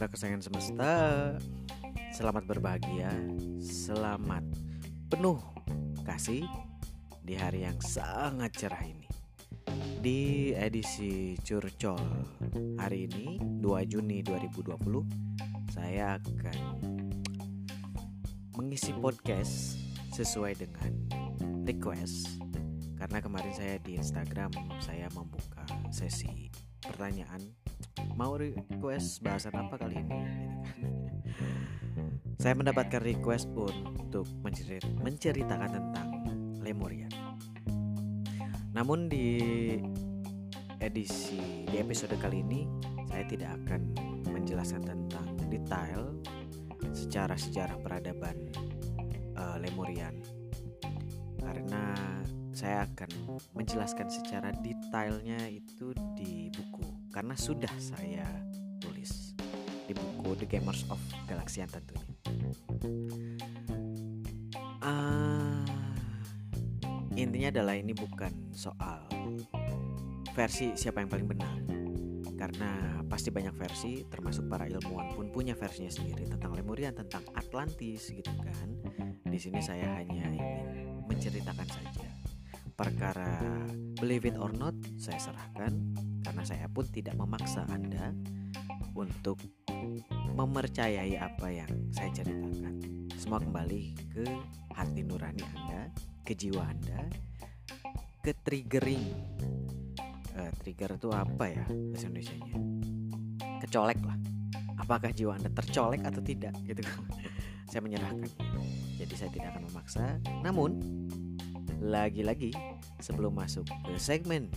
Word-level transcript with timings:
Para 0.00 0.16
kesayangan 0.16 0.40
semesta. 0.40 0.92
Selamat 2.16 2.48
berbahagia, 2.48 3.12
selamat 3.60 4.40
penuh 5.12 5.36
kasih 6.08 6.48
di 7.20 7.36
hari 7.36 7.68
yang 7.68 7.76
sangat 7.84 8.48
cerah 8.56 8.80
ini. 8.80 9.04
Di 10.00 10.56
edisi 10.56 11.36
Curcol 11.44 12.00
hari 12.80 13.12
ini 13.12 13.44
2 13.60 13.92
Juni 13.92 14.24
2020 14.24 15.68
saya 15.68 16.16
akan 16.16 16.80
mengisi 18.56 18.96
podcast 18.96 19.76
sesuai 20.16 20.64
dengan 20.64 20.96
request 21.68 22.40
karena 22.96 23.20
kemarin 23.20 23.52
saya 23.52 23.76
di 23.84 24.00
Instagram 24.00 24.48
saya 24.80 25.12
membuka 25.12 25.68
sesi 25.92 26.48
pertanyaan 26.80 27.59
mau 28.16 28.36
request 28.36 29.20
bahasan 29.24 29.54
apa 29.56 29.74
kali 29.80 30.00
ini? 30.00 30.20
Saya 32.40 32.56
mendapatkan 32.56 33.04
request 33.04 33.52
untuk 33.52 34.24
mencerit 34.40 34.84
menceritakan 35.00 35.70
tentang 35.70 36.08
Lemurian 36.60 37.10
namun 38.70 39.10
di 39.10 39.34
edisi 40.78 41.66
di 41.66 41.76
episode 41.76 42.14
kali 42.22 42.46
ini 42.46 42.70
saya 43.10 43.26
tidak 43.26 43.50
akan 43.62 43.82
menjelaskan 44.30 44.82
tentang 44.86 45.26
detail 45.50 46.14
secara 46.94 47.34
sejarah 47.34 47.76
peradaban 47.82 48.38
uh, 49.34 49.58
Lemurian. 49.58 50.22
Karena 51.42 51.98
saya 52.54 52.86
akan 52.86 53.42
menjelaskan 53.58 54.06
secara 54.06 54.54
detailnya 54.62 55.50
itu 55.50 55.90
di 56.14 56.46
buku 56.54 56.69
karena 57.10 57.34
sudah 57.34 57.70
saya 57.82 58.26
tulis 58.78 59.34
di 59.86 59.92
buku 59.94 60.38
The 60.38 60.46
Gamers 60.46 60.86
of 60.88 60.98
Galaxian 61.26 61.66
tentunya. 61.66 62.14
Uh, 64.80 65.66
intinya 67.18 67.52
adalah 67.52 67.76
ini 67.76 67.92
bukan 67.92 68.54
soal 68.54 69.04
versi 70.32 70.72
siapa 70.78 71.04
yang 71.04 71.10
paling 71.10 71.28
benar 71.28 71.56
karena 72.40 73.02
pasti 73.04 73.28
banyak 73.28 73.52
versi 73.52 74.08
termasuk 74.08 74.48
para 74.48 74.64
ilmuwan 74.64 75.12
pun 75.12 75.28
punya 75.28 75.52
versinya 75.52 75.92
sendiri 75.92 76.24
tentang 76.24 76.56
Lemurian 76.56 76.96
tentang 76.96 77.20
Atlantis 77.36 78.08
gitu 78.08 78.32
kan 78.40 78.68
di 79.28 79.36
sini 79.36 79.60
saya 79.60 80.00
hanya 80.00 80.32
ingin 80.32 81.04
menceritakan 81.04 81.68
saja 81.68 82.09
perkara 82.80 83.36
believe 84.00 84.24
it 84.24 84.40
or 84.40 84.48
not 84.56 84.72
saya 84.96 85.20
serahkan 85.20 85.76
karena 86.24 86.42
saya 86.48 86.64
pun 86.72 86.88
tidak 86.88 87.12
memaksa 87.12 87.68
Anda 87.68 88.16
untuk 88.96 89.36
mempercayai 90.32 91.20
apa 91.20 91.52
yang 91.52 91.68
saya 91.92 92.08
ceritakan. 92.16 92.80
Semua 93.20 93.40
kembali 93.44 93.82
ke 94.16 94.24
hati 94.72 95.04
nurani 95.04 95.44
Anda, 95.44 95.92
ke 96.24 96.32
jiwa 96.32 96.64
Anda, 96.64 97.04
ke 98.24 98.32
triggering. 98.40 99.04
Uh, 100.30 100.48
trigger 100.62 100.94
itu 100.94 101.10
apa 101.10 101.44
ya 101.52 101.64
bahasa 101.68 102.06
Indonesia-nya? 102.08 102.54
Kecolek 103.60 104.00
lah. 104.00 104.16
Apakah 104.80 105.12
jiwa 105.12 105.36
Anda 105.36 105.52
tercolek 105.52 106.00
atau 106.06 106.22
tidak 106.24 106.56
gitu. 106.64 106.80
saya 107.70 107.80
menyerahkan. 107.84 108.30
Jadi 108.96 109.14
saya 109.14 109.30
tidak 109.32 109.52
akan 109.52 109.62
memaksa. 109.68 110.04
Namun 110.40 110.80
lagi-lagi, 111.80 112.52
sebelum 113.00 113.40
masuk 113.40 113.64
ke 113.64 113.96
segmen 113.96 114.52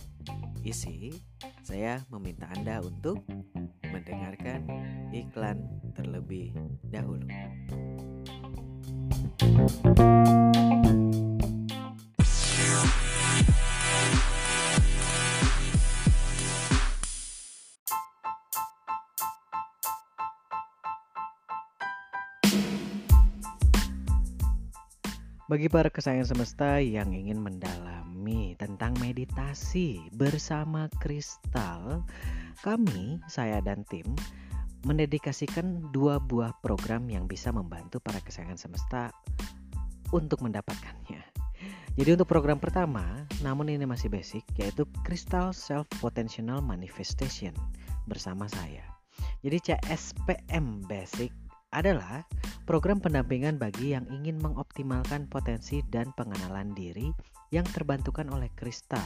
isi, 0.60 1.16
saya 1.64 2.04
meminta 2.12 2.44
Anda 2.52 2.84
untuk 2.84 3.24
mendengarkan 3.88 4.68
iklan 5.12 5.64
terlebih 5.96 6.52
dahulu. 6.92 7.24
Bagi 25.54 25.70
para 25.70 25.86
kesayangan 25.86 26.34
semesta 26.34 26.82
yang 26.82 27.14
ingin 27.14 27.38
mendalami 27.38 28.58
tentang 28.58 28.90
meditasi 28.98 30.02
bersama 30.10 30.90
kristal, 30.98 32.02
kami, 32.66 33.22
saya 33.30 33.62
dan 33.62 33.86
tim, 33.86 34.18
mendedikasikan 34.82 35.94
dua 35.94 36.18
buah 36.18 36.58
program 36.58 37.06
yang 37.06 37.30
bisa 37.30 37.54
membantu 37.54 38.02
para 38.02 38.18
kesayangan 38.18 38.58
semesta 38.58 39.14
untuk 40.10 40.42
mendapatkannya. 40.42 41.22
Jadi 41.94 42.10
untuk 42.18 42.26
program 42.26 42.58
pertama, 42.58 43.22
namun 43.46 43.70
ini 43.70 43.86
masih 43.86 44.10
basic, 44.10 44.42
yaitu 44.58 44.82
Crystal 45.06 45.54
Self 45.54 45.86
Potential 46.02 46.66
Manifestation 46.66 47.54
bersama 48.10 48.50
saya. 48.50 48.82
Jadi 49.46 49.70
CSPM 49.70 50.82
Basic 50.90 51.30
adalah 51.74 52.22
program 52.64 53.02
pendampingan 53.02 53.58
bagi 53.58 53.92
yang 53.92 54.06
ingin 54.08 54.40
mengoptimalkan 54.40 55.26
potensi 55.26 55.82
dan 55.90 56.14
pengenalan 56.14 56.72
diri 56.72 57.10
yang 57.52 57.66
terbantukan 57.68 58.30
oleh 58.32 58.48
kristal 58.54 59.04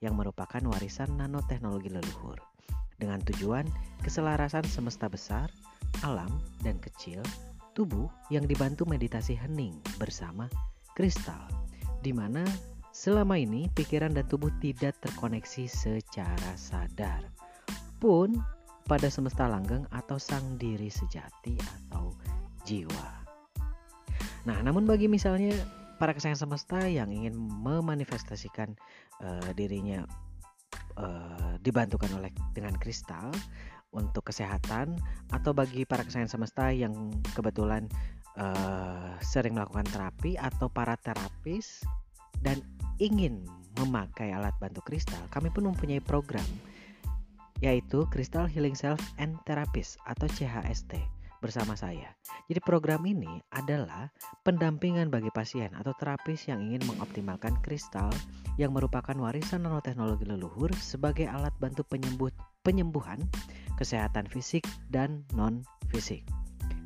yang 0.00 0.16
merupakan 0.16 0.60
warisan 0.64 1.12
nanoteknologi 1.16 1.92
leluhur 1.92 2.40
dengan 3.00 3.20
tujuan 3.24 3.64
keselarasan 4.04 4.64
semesta 4.68 5.08
besar, 5.08 5.48
alam, 6.04 6.28
dan 6.60 6.76
kecil, 6.80 7.24
tubuh 7.72 8.08
yang 8.28 8.44
dibantu 8.44 8.84
meditasi 8.84 9.32
hening 9.32 9.76
bersama 9.96 10.46
kristal, 10.92 11.48
di 12.04 12.12
mana 12.12 12.44
selama 12.92 13.40
ini 13.40 13.72
pikiran 13.72 14.12
dan 14.12 14.28
tubuh 14.28 14.52
tidak 14.60 15.00
terkoneksi 15.00 15.64
secara 15.64 16.52
sadar. 16.60 17.24
Pun 17.96 18.36
pada 18.86 19.08
semesta 19.12 19.46
langgeng 19.46 19.86
atau 19.90 20.16
sang 20.16 20.56
diri 20.56 20.88
sejati 20.88 21.56
atau 21.58 22.14
jiwa. 22.64 23.08
Nah, 24.48 24.58
namun 24.64 24.88
bagi 24.88 25.08
misalnya 25.08 25.52
para 26.00 26.16
kesayangan 26.16 26.48
semesta 26.48 26.80
yang 26.88 27.12
ingin 27.12 27.36
memanifestasikan 27.36 28.72
uh, 29.20 29.50
dirinya 29.52 30.04
uh, 30.96 31.60
dibantukan 31.60 32.08
oleh 32.16 32.32
dengan 32.56 32.72
kristal 32.80 33.28
untuk 33.92 34.30
kesehatan 34.30 34.96
atau 35.34 35.52
bagi 35.52 35.84
para 35.84 36.06
kesayangan 36.06 36.32
semesta 36.40 36.72
yang 36.72 37.12
kebetulan 37.36 37.84
uh, 38.40 39.12
sering 39.20 39.58
melakukan 39.58 39.84
terapi 39.90 40.40
atau 40.40 40.72
para 40.72 40.96
terapis 40.96 41.84
dan 42.40 42.62
ingin 42.96 43.44
memakai 43.78 44.32
alat 44.32 44.52
bantu 44.60 44.80
kristal, 44.84 45.20
kami 45.32 45.48
pun 45.52 45.68
mempunyai 45.68 46.02
program 46.02 46.44
yaitu 47.60 48.08
Crystal 48.08 48.48
Healing 48.48 48.76
Self 48.76 49.00
and 49.20 49.36
Therapist 49.44 50.00
atau 50.08 50.28
CHST 50.28 51.20
bersama 51.40 51.72
saya. 51.72 52.12
Jadi 52.52 52.60
program 52.60 53.00
ini 53.08 53.40
adalah 53.52 54.12
pendampingan 54.44 55.08
bagi 55.08 55.32
pasien 55.32 55.72
atau 55.72 55.96
terapis 55.96 56.46
yang 56.46 56.60
ingin 56.60 56.84
mengoptimalkan 56.84 57.56
kristal 57.64 58.12
yang 58.60 58.76
merupakan 58.76 59.16
warisan 59.16 59.64
nanoteknologi 59.64 60.28
leluhur 60.28 60.68
sebagai 60.76 61.24
alat 61.24 61.52
bantu 61.56 61.80
penyembuh, 61.88 62.28
penyembuhan 62.60 63.24
kesehatan 63.80 64.28
fisik 64.28 64.68
dan 64.92 65.24
non 65.32 65.64
fisik. 65.88 66.20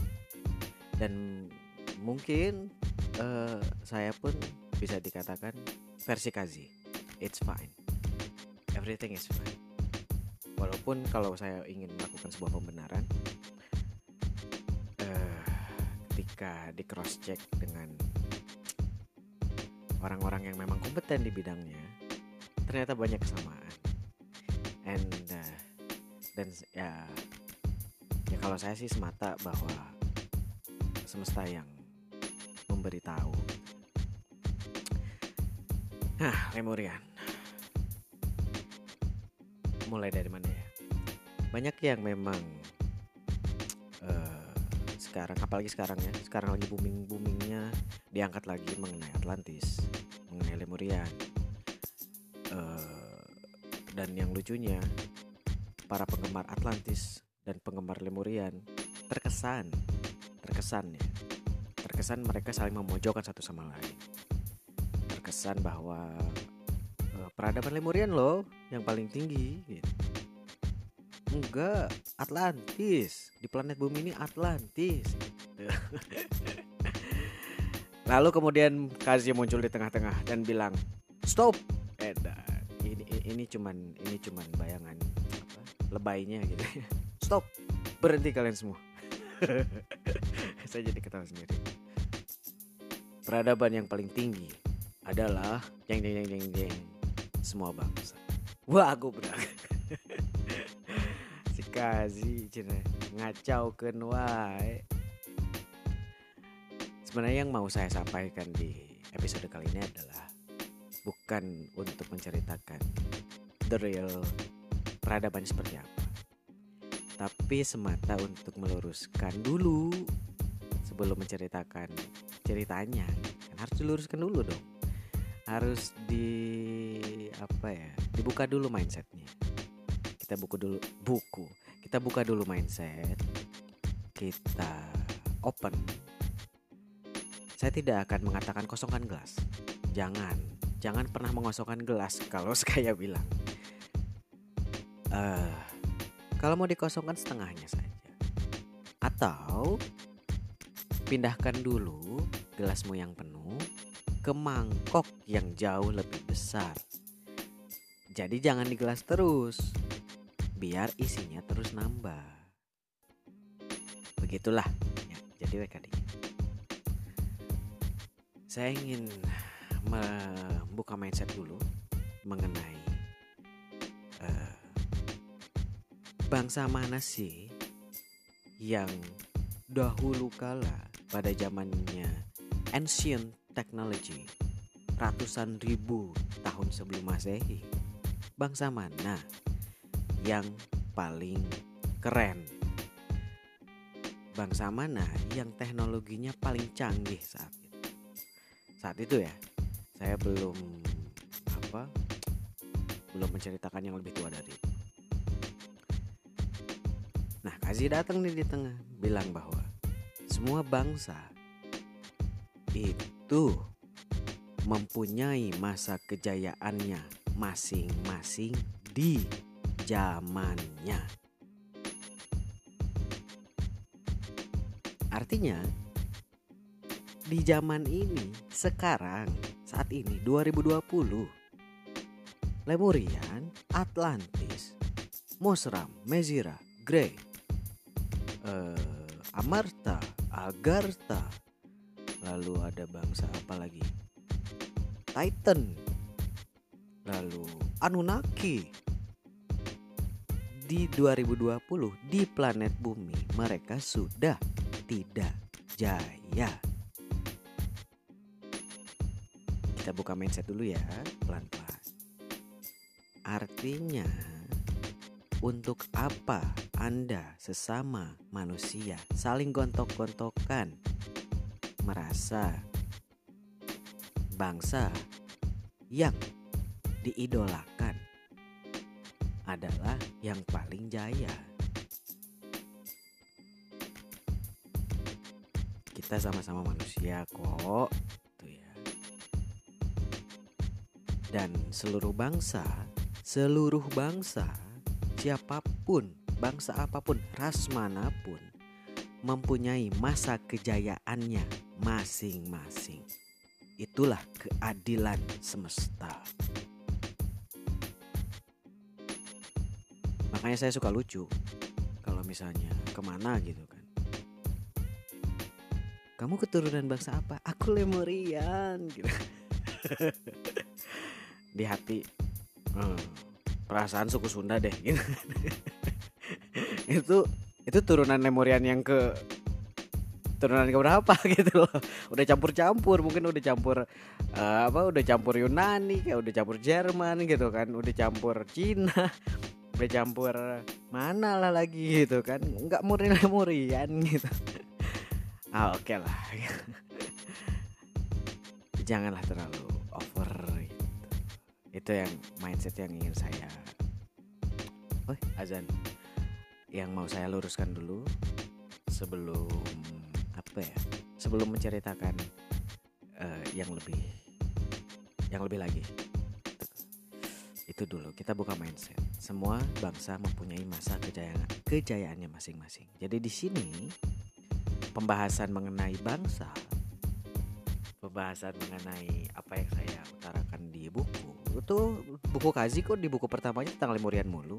dan 0.97 1.47
mungkin 2.05 2.69
uh, 3.21 3.61
saya 3.85 4.13
pun 4.17 4.33
bisa 4.81 4.97
dikatakan 4.97 5.53
versi 6.01 6.31
Kazi. 6.33 6.67
It's 7.21 7.41
fine. 7.45 7.69
Everything 8.73 9.13
is 9.13 9.29
fine. 9.29 9.70
Walaupun 10.61 11.09
kalau 11.09 11.33
saya 11.41 11.65
ingin 11.65 11.89
melakukan 11.97 12.29
sebuah 12.29 12.53
pembenaran, 12.61 13.05
uh, 15.01 15.45
ketika 16.13 16.69
di 16.77 16.85
cross 16.85 17.17
check 17.25 17.41
dengan 17.57 17.89
orang-orang 20.05 20.53
yang 20.53 20.57
memang 20.61 20.77
kompeten 20.85 21.25
di 21.25 21.33
bidangnya, 21.33 21.81
ternyata 22.69 22.93
banyak 22.93 23.17
kesamaan. 23.17 23.75
And 24.85 25.09
uh, 25.33 25.57
dan 26.37 26.49
ya 26.77 26.93
ya 28.29 28.37
kalau 28.39 28.61
saya 28.61 28.77
sih 28.77 28.87
semata 28.87 29.35
bahwa 29.41 29.73
semesta 31.09 31.43
yang 31.49 31.67
memberitahu 32.69 33.33
Nah, 36.21 36.53
Lemurian. 36.53 37.10
Mulai 39.91 40.15
dari 40.15 40.31
mana 40.31 40.47
ya? 40.47 40.65
Banyak 41.51 41.77
yang 41.83 41.99
memang 42.07 42.39
uh, 44.07 44.55
sekarang, 44.95 45.35
apalagi 45.43 45.67
sekarang 45.67 45.99
ya, 45.99 46.15
sekarang 46.23 46.55
lagi 46.55 46.71
booming 46.71 47.11
boomingnya 47.11 47.75
diangkat 48.15 48.47
lagi 48.47 48.71
mengenai 48.79 49.11
Atlantis, 49.19 49.83
mengenai 50.31 50.63
Lemurian. 50.63 51.11
Uh, 52.55 53.27
dan 53.99 54.15
yang 54.15 54.31
lucunya, 54.31 54.79
para 55.91 56.07
penggemar 56.07 56.47
Atlantis 56.47 57.19
dan 57.43 57.59
penggemar 57.59 57.99
Lemurian 57.99 58.63
terkesan, 59.11 59.75
terkesan 60.39 60.95
ya, 60.95 61.07
terkesan 61.75 62.23
mereka 62.23 62.55
saling 62.55 62.79
memojokkan 62.79 63.27
satu 63.27 63.43
sama 63.43 63.67
lain 63.67 63.99
kesan 65.31 65.63
bahwa 65.63 66.11
peradaban 67.35 67.77
Lemurian 67.77 68.15
loh 68.15 68.47
yang 68.73 68.81
paling 68.81 69.11
tinggi 69.13 69.61
gitu. 69.69 69.91
Enggak, 71.31 71.95
Atlantis. 72.19 73.31
Di 73.39 73.47
planet 73.47 73.79
bumi 73.79 74.11
ini 74.11 74.13
Atlantis. 74.19 75.07
Lalu 78.11 78.29
kemudian 78.35 78.91
Kazi 78.99 79.31
muncul 79.31 79.63
di 79.63 79.71
tengah-tengah 79.71 80.27
dan 80.27 80.43
bilang, 80.43 80.75
"Stop." 81.23 81.55
Eh, 82.03 82.17
ini 82.83 83.05
ini 83.23 83.45
cuman 83.47 83.77
ini 83.95 84.17
cuman 84.19 84.47
bayangan 84.59 84.97
apa? 84.99 85.63
Lebaynya 85.95 86.43
gitu. 86.43 86.65
Stop. 87.25 87.47
Berhenti 88.03 88.35
kalian 88.35 88.57
semua. 88.59 88.79
Saya 90.71 90.83
jadi 90.91 90.99
ketawa 90.99 91.23
sendiri. 91.23 91.55
Peradaban 93.23 93.71
yang 93.71 93.87
paling 93.87 94.11
tinggi 94.11 94.51
adalah 95.07 95.63
jeng 95.87 96.03
jeng 96.03 96.27
jeng 96.27 96.47
jeng 96.51 96.90
semua 97.41 97.73
bangsa. 97.73 98.17
Wah 98.69 98.95
aku 98.95 99.11
berak. 99.11 99.41
si 101.57 101.63
Kazi 101.73 102.47
cina 102.53 102.77
ngacau 103.17 103.75
wae. 104.07 104.85
Sebenarnya 107.05 107.43
yang 107.43 107.51
mau 107.51 107.67
saya 107.67 107.91
sampaikan 107.91 108.47
di 108.55 108.71
episode 109.11 109.51
kali 109.51 109.67
ini 109.75 109.83
adalah 109.83 110.31
bukan 111.03 111.67
untuk 111.75 112.07
menceritakan 112.15 112.79
the 113.67 113.79
real 113.83 114.23
peradaban 115.03 115.43
seperti 115.43 115.83
apa. 115.83 116.05
Tapi 117.19 117.67
semata 117.67 118.15
untuk 118.23 118.55
meluruskan 118.57 119.35
dulu 119.43 119.91
sebelum 120.87 121.19
menceritakan 121.19 121.91
ceritanya. 122.47 123.05
Kan 123.51 123.57
harus 123.67 123.77
diluruskan 123.83 124.21
dulu 124.23 124.47
dong 124.47 124.65
harus 125.51 125.91
di 126.07 126.90
apa 127.61 127.77
ya? 127.77 127.93
Dibuka 128.17 128.49
dulu 128.49 128.73
mindsetnya. 128.73 129.29
Kita 130.17 130.33
buku 130.41 130.57
dulu 130.57 130.81
buku. 131.05 131.45
Kita 131.85 132.01
buka 132.01 132.25
dulu 132.25 132.49
mindset. 132.49 133.21
Kita 134.17 134.89
open. 135.45 135.77
Saya 137.61 137.69
tidak 137.69 138.09
akan 138.09 138.33
mengatakan 138.33 138.65
kosongkan 138.65 139.05
gelas. 139.05 139.37
Jangan. 139.93 140.41
Jangan 140.81 141.13
pernah 141.13 141.37
mengosongkan 141.37 141.85
gelas 141.85 142.17
kalau 142.33 142.57
saya 142.57 142.97
bilang. 142.97 143.29
Uh, 145.13 145.53
kalau 146.41 146.57
mau 146.57 146.65
dikosongkan 146.65 147.21
setengahnya 147.21 147.69
saja. 147.69 148.01
Atau 149.05 149.77
pindahkan 151.05 151.61
dulu 151.61 152.25
gelasmu 152.57 152.97
yang 152.97 153.13
penuh 153.13 153.61
ke 154.25 154.33
mangkok 154.33 155.05
yang 155.29 155.53
jauh 155.53 155.93
lebih 155.93 156.25
besar. 156.25 156.73
Jadi 158.21 158.37
jangan 158.37 158.69
di 158.69 158.77
gelas 158.77 159.01
terus, 159.09 159.73
biar 160.53 160.93
isinya 161.01 161.41
terus 161.41 161.73
nambah. 161.73 162.21
Begitulah, 164.21 164.69
ya, 165.09 165.17
jadi 165.41 165.65
WKD. 165.65 165.89
Saya 168.45 168.77
ingin 168.77 169.09
membuka 169.89 171.01
mindset 171.01 171.33
dulu 171.33 171.57
mengenai 172.29 172.81
uh, 174.21 174.53
bangsa 176.29 176.69
mana 176.69 177.01
sih 177.01 177.49
yang 178.61 178.93
dahulu 179.65 180.29
kala 180.37 180.93
pada 181.09 181.33
zamannya 181.33 182.29
ancient 182.77 183.33
technology 183.57 184.29
ratusan 185.01 185.57
ribu 185.65 186.13
tahun 186.45 186.69
sebelum 186.69 187.09
masehi 187.09 187.80
bangsa 188.41 188.73
mana 188.73 189.21
yang 190.25 190.49
paling 190.97 191.37
keren? 192.01 192.41
Bangsa 194.33 194.73
mana 194.73 195.05
yang 195.37 195.53
teknologinya 195.61 196.33
paling 196.41 196.73
canggih 196.73 197.21
saat 197.21 197.53
itu? 197.53 197.81
Saat 198.81 198.97
itu 198.97 199.21
ya 199.21 199.35
saya 200.01 200.17
belum 200.17 200.57
apa 201.53 201.85
belum 203.13 203.29
menceritakan 203.29 203.93
yang 203.93 204.01
lebih 204.01 204.17
tua 204.17 204.33
dari 204.33 204.49
itu. 204.49 204.69
Nah 207.45 207.53
Kazi 207.61 207.93
datang 207.93 208.25
nih 208.25 208.41
di 208.41 208.45
tengah 208.49 208.73
bilang 208.97 209.29
bahwa 209.37 209.61
semua 210.33 210.65
bangsa 210.65 211.21
itu 212.73 213.21
itu 213.31 213.55
mempunyai 214.67 215.55
masa 215.63 215.95
kejayaannya 216.03 217.20
masing-masing 217.41 218.53
di 218.93 219.17
zamannya. 219.89 221.01
Artinya, 225.09 225.57
di 227.25 227.41
zaman 227.41 227.89
ini, 227.89 228.29
sekarang, 228.53 229.33
saat 229.65 229.89
ini 229.89 230.21
2020, 230.21 230.85
Lemurian, 232.69 233.49
Atlantis, 233.73 234.77
Mosram, 235.41 235.89
Mezira, 236.05 236.61
Grey, 236.85 237.17
uh, 238.45 238.77
Amarta, 239.33 239.97
Agartha, 240.29 241.25
lalu 242.21 242.61
ada 242.61 242.85
bangsa 242.85 243.25
apa 243.25 243.57
lagi 243.57 243.83
Titan 245.11 245.90
lalu 247.11 247.43
Anunnaki. 247.83 248.71
Di 250.71 250.87
2020 250.87 251.59
di 252.07 252.23
planet 252.31 252.79
bumi 252.79 253.35
mereka 253.35 253.83
sudah 253.83 254.39
tidak 254.87 255.35
jaya. 255.75 256.51
Kita 259.75 259.91
buka 259.91 260.15
mindset 260.15 260.47
dulu 260.47 260.63
ya, 260.63 260.79
pelan-pelan. 261.27 261.83
Artinya 263.27 264.07
untuk 265.43 265.91
apa 265.99 266.39
Anda 266.79 267.35
sesama 267.41 268.15
manusia 268.31 268.95
saling 269.11 269.51
gontok-gontokan 269.51 270.79
merasa 271.83 272.55
bangsa 274.39 274.87
yang 275.91 276.15
diidolakan 277.01 277.97
adalah 279.49 279.97
yang 280.21 280.39
paling 280.49 280.87
jaya. 280.93 281.33
Kita 285.91 286.17
sama-sama 286.17 286.65
manusia 286.65 287.23
kok, 287.29 287.91
tuh 288.41 288.51
ya. 288.51 288.73
Dan 291.31 291.53
seluruh 291.71 292.15
bangsa, 292.15 292.65
seluruh 293.23 293.85
bangsa, 293.95 294.49
siapa 295.21 295.63
pun, 295.87 296.09
bangsa 296.41 296.75
apa 296.79 296.99
pun, 296.99 297.21
ras 297.37 297.69
mana 297.71 298.09
pun 298.27 298.41
mempunyai 299.21 299.93
masa 300.01 300.41
kejayaannya 300.41 301.45
masing-masing. 301.85 303.05
Itulah 303.77 304.21
keadilan 304.37 305.21
semesta. 305.41 306.21
Makanya 310.41 310.59
saya 310.59 310.73
suka 310.73 310.89
lucu 310.89 311.29
kalau 312.01 312.25
misalnya 312.25 312.73
ke 312.91 313.01
mana 313.05 313.37
gitu 313.45 313.61
kan. 313.69 313.85
Kamu 316.17 316.37
keturunan 316.41 316.85
bangsa 316.89 317.17
apa? 317.17 317.41
Aku 317.45 317.77
Lemurian 317.77 318.89
gitu. 318.89 319.09
Di 321.57 321.65
hati 321.69 322.01
hmm, 322.73 323.01
perasaan 323.69 324.09
suku 324.09 324.29
Sunda 324.33 324.57
deh 324.57 324.73
gitu. 324.81 325.01
itu 327.01 327.19
itu 327.69 327.79
turunan 327.85 328.19
Lemurian 328.19 328.65
yang 328.65 328.81
ke 328.81 329.13
turunan 330.41 330.65
ke 330.65 330.79
berapa 330.81 331.15
gitu 331.37 331.53
loh 331.53 331.75
udah 332.09 332.25
campur-campur 332.25 333.05
mungkin 333.05 333.29
udah 333.29 333.43
campur 333.45 333.85
uh, 334.35 334.61
apa 334.67 334.89
udah 334.89 335.03
campur 335.05 335.37
Yunani 335.37 336.01
kayak 336.01 336.19
udah 336.25 336.33
campur 336.33 336.57
Jerman 336.57 337.29
gitu 337.29 337.53
kan 337.53 337.69
udah 337.69 337.93
campur 337.93 338.49
Cina 338.49 339.13
udah 339.81 339.89
campur 339.89 340.37
mana 340.93 341.41
lah 341.41 341.49
lagi? 341.49 342.05
gitu 342.05 342.21
kan. 342.21 342.37
Nggak 342.45 342.85
murni 342.85 343.17
murian 343.25 343.89
gitu. 344.05 344.29
Ah 345.51 345.75
oke 345.75 345.83
okay 345.83 345.99
lah. 345.99 346.19
Janganlah 348.89 349.19
terlalu 349.27 349.67
over 349.91 350.31
gitu. 350.63 350.87
Itu 351.75 351.91
yang 351.91 352.13
mindset 352.39 352.79
yang 352.79 352.95
ingin 352.95 353.11
saya 353.17 353.51
oh 355.11 355.19
azan. 355.43 355.67
Yang 356.71 356.89
mau 356.95 357.11
saya 357.11 357.27
luruskan 357.27 357.75
dulu 357.75 358.07
sebelum 358.87 359.51
apa 360.39 360.63
ya 360.63 360.79
sebelum 361.19 361.51
menceritakan 361.51 362.15
uh, 363.19 363.45
yang 363.59 363.75
lebih 363.75 363.99
yang 365.35 365.43
lebih 365.43 365.59
lagi. 365.59 365.83
Itu 367.67 367.91
dulu. 367.91 368.15
Kita 368.15 368.39
buka 368.39 368.55
mindset 368.55 369.10
semua 369.21 369.61
bangsa 369.85 370.17
mempunyai 370.17 370.65
masa 370.65 370.97
kejayaan 370.97 371.45
kejayaannya 371.69 372.33
masing-masing 372.33 372.89
jadi 372.97 373.21
di 373.21 373.29
sini 373.29 373.93
pembahasan 374.97 375.53
mengenai 375.53 376.01
bangsa 376.01 376.49
pembahasan 378.01 378.57
mengenai 378.57 379.29
apa 379.37 379.53
yang 379.61 379.71
saya 379.77 380.01
utarakan 380.17 380.63
di 380.73 380.89
buku 380.89 381.31
itu 381.53 381.79
buku 382.33 382.49
kazi 382.49 382.81
kok 382.81 382.97
di 382.97 383.13
buku 383.13 383.29
pertamanya 383.29 383.77
tentang 383.77 383.93
lemurian 383.93 384.25
mulu 384.25 384.57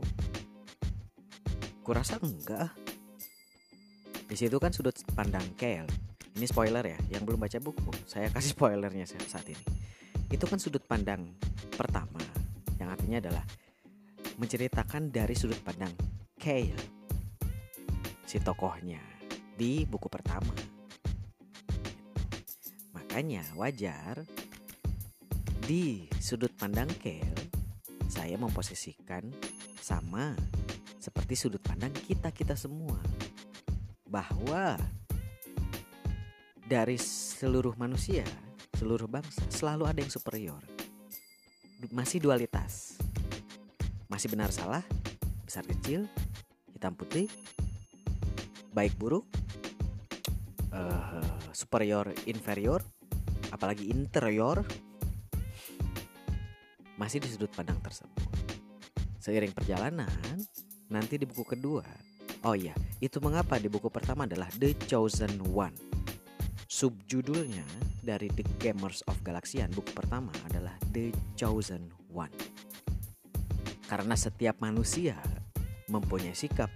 kurasa 1.82 2.22
enggak 2.22 2.70
di 4.32 4.40
situ 4.40 4.56
kan 4.64 4.72
sudut 4.72 4.96
pandang 5.12 5.44
Kel. 5.60 5.84
Ini 6.40 6.48
spoiler 6.48 6.88
ya, 6.88 6.96
yang 7.12 7.28
belum 7.28 7.44
baca 7.44 7.60
buku, 7.60 7.92
saya 8.08 8.32
kasih 8.32 8.56
spoilernya 8.56 9.04
saat 9.04 9.44
ini. 9.44 9.60
Itu 10.32 10.48
kan 10.48 10.56
sudut 10.56 10.88
pandang 10.88 11.36
pertama, 11.76 12.24
yang 12.80 12.88
artinya 12.88 13.20
adalah 13.20 13.44
menceritakan 14.42 15.14
dari 15.14 15.38
sudut 15.38 15.62
pandang 15.62 15.94
Kale, 16.42 16.74
si 18.26 18.42
tokohnya 18.42 18.98
di 19.54 19.86
buku 19.86 20.10
pertama. 20.10 20.50
Makanya 22.98 23.46
wajar 23.54 24.26
di 25.62 26.10
sudut 26.18 26.50
pandang 26.58 26.90
Kale 26.98 27.54
saya 28.10 28.34
memposisikan 28.42 29.30
sama 29.78 30.34
seperti 30.98 31.38
sudut 31.38 31.62
pandang 31.62 31.94
kita 31.94 32.34
kita 32.34 32.58
semua 32.58 32.98
bahwa 34.10 34.74
dari 36.66 36.98
seluruh 36.98 37.78
manusia, 37.78 38.26
seluruh 38.74 39.06
bangsa 39.06 39.46
selalu 39.54 39.86
ada 39.86 40.02
yang 40.02 40.10
superior. 40.10 40.66
Masih 41.94 42.18
dualitas. 42.18 42.51
Masih 44.22 44.38
benar 44.38 44.54
salah, 44.54 44.86
besar 45.42 45.66
kecil, 45.66 46.06
hitam 46.70 46.94
putih, 46.94 47.26
baik 48.70 48.94
buruk, 49.02 49.26
uh, 50.70 51.26
superior 51.58 52.06
inferior, 52.30 52.86
apalagi 53.50 53.90
interior 53.90 54.62
masih 57.02 57.18
di 57.18 57.34
sudut 57.34 57.50
pandang 57.50 57.82
tersebut. 57.82 58.14
Seiring 59.18 59.58
perjalanan, 59.58 60.38
nanti 60.94 61.18
di 61.18 61.26
buku 61.26 61.42
kedua 61.58 61.82
Oh 62.46 62.54
iya, 62.54 62.78
itu 63.02 63.18
mengapa 63.26 63.58
di 63.58 63.74
buku 63.74 63.90
pertama 63.90 64.30
adalah 64.30 64.54
The 64.54 64.78
Chosen 64.86 65.42
One. 65.50 65.74
Subjudulnya 66.70 67.66
dari 68.06 68.30
The 68.30 68.46
Gamers 68.62 69.02
of 69.10 69.18
Galaxian 69.26 69.74
buku 69.74 69.90
pertama 69.98 70.30
adalah 70.46 70.78
The 70.94 71.10
Chosen 71.34 71.90
One. 72.14 72.62
Karena 73.92 74.16
setiap 74.16 74.64
manusia 74.64 75.20
mempunyai 75.92 76.32
sikap, 76.32 76.72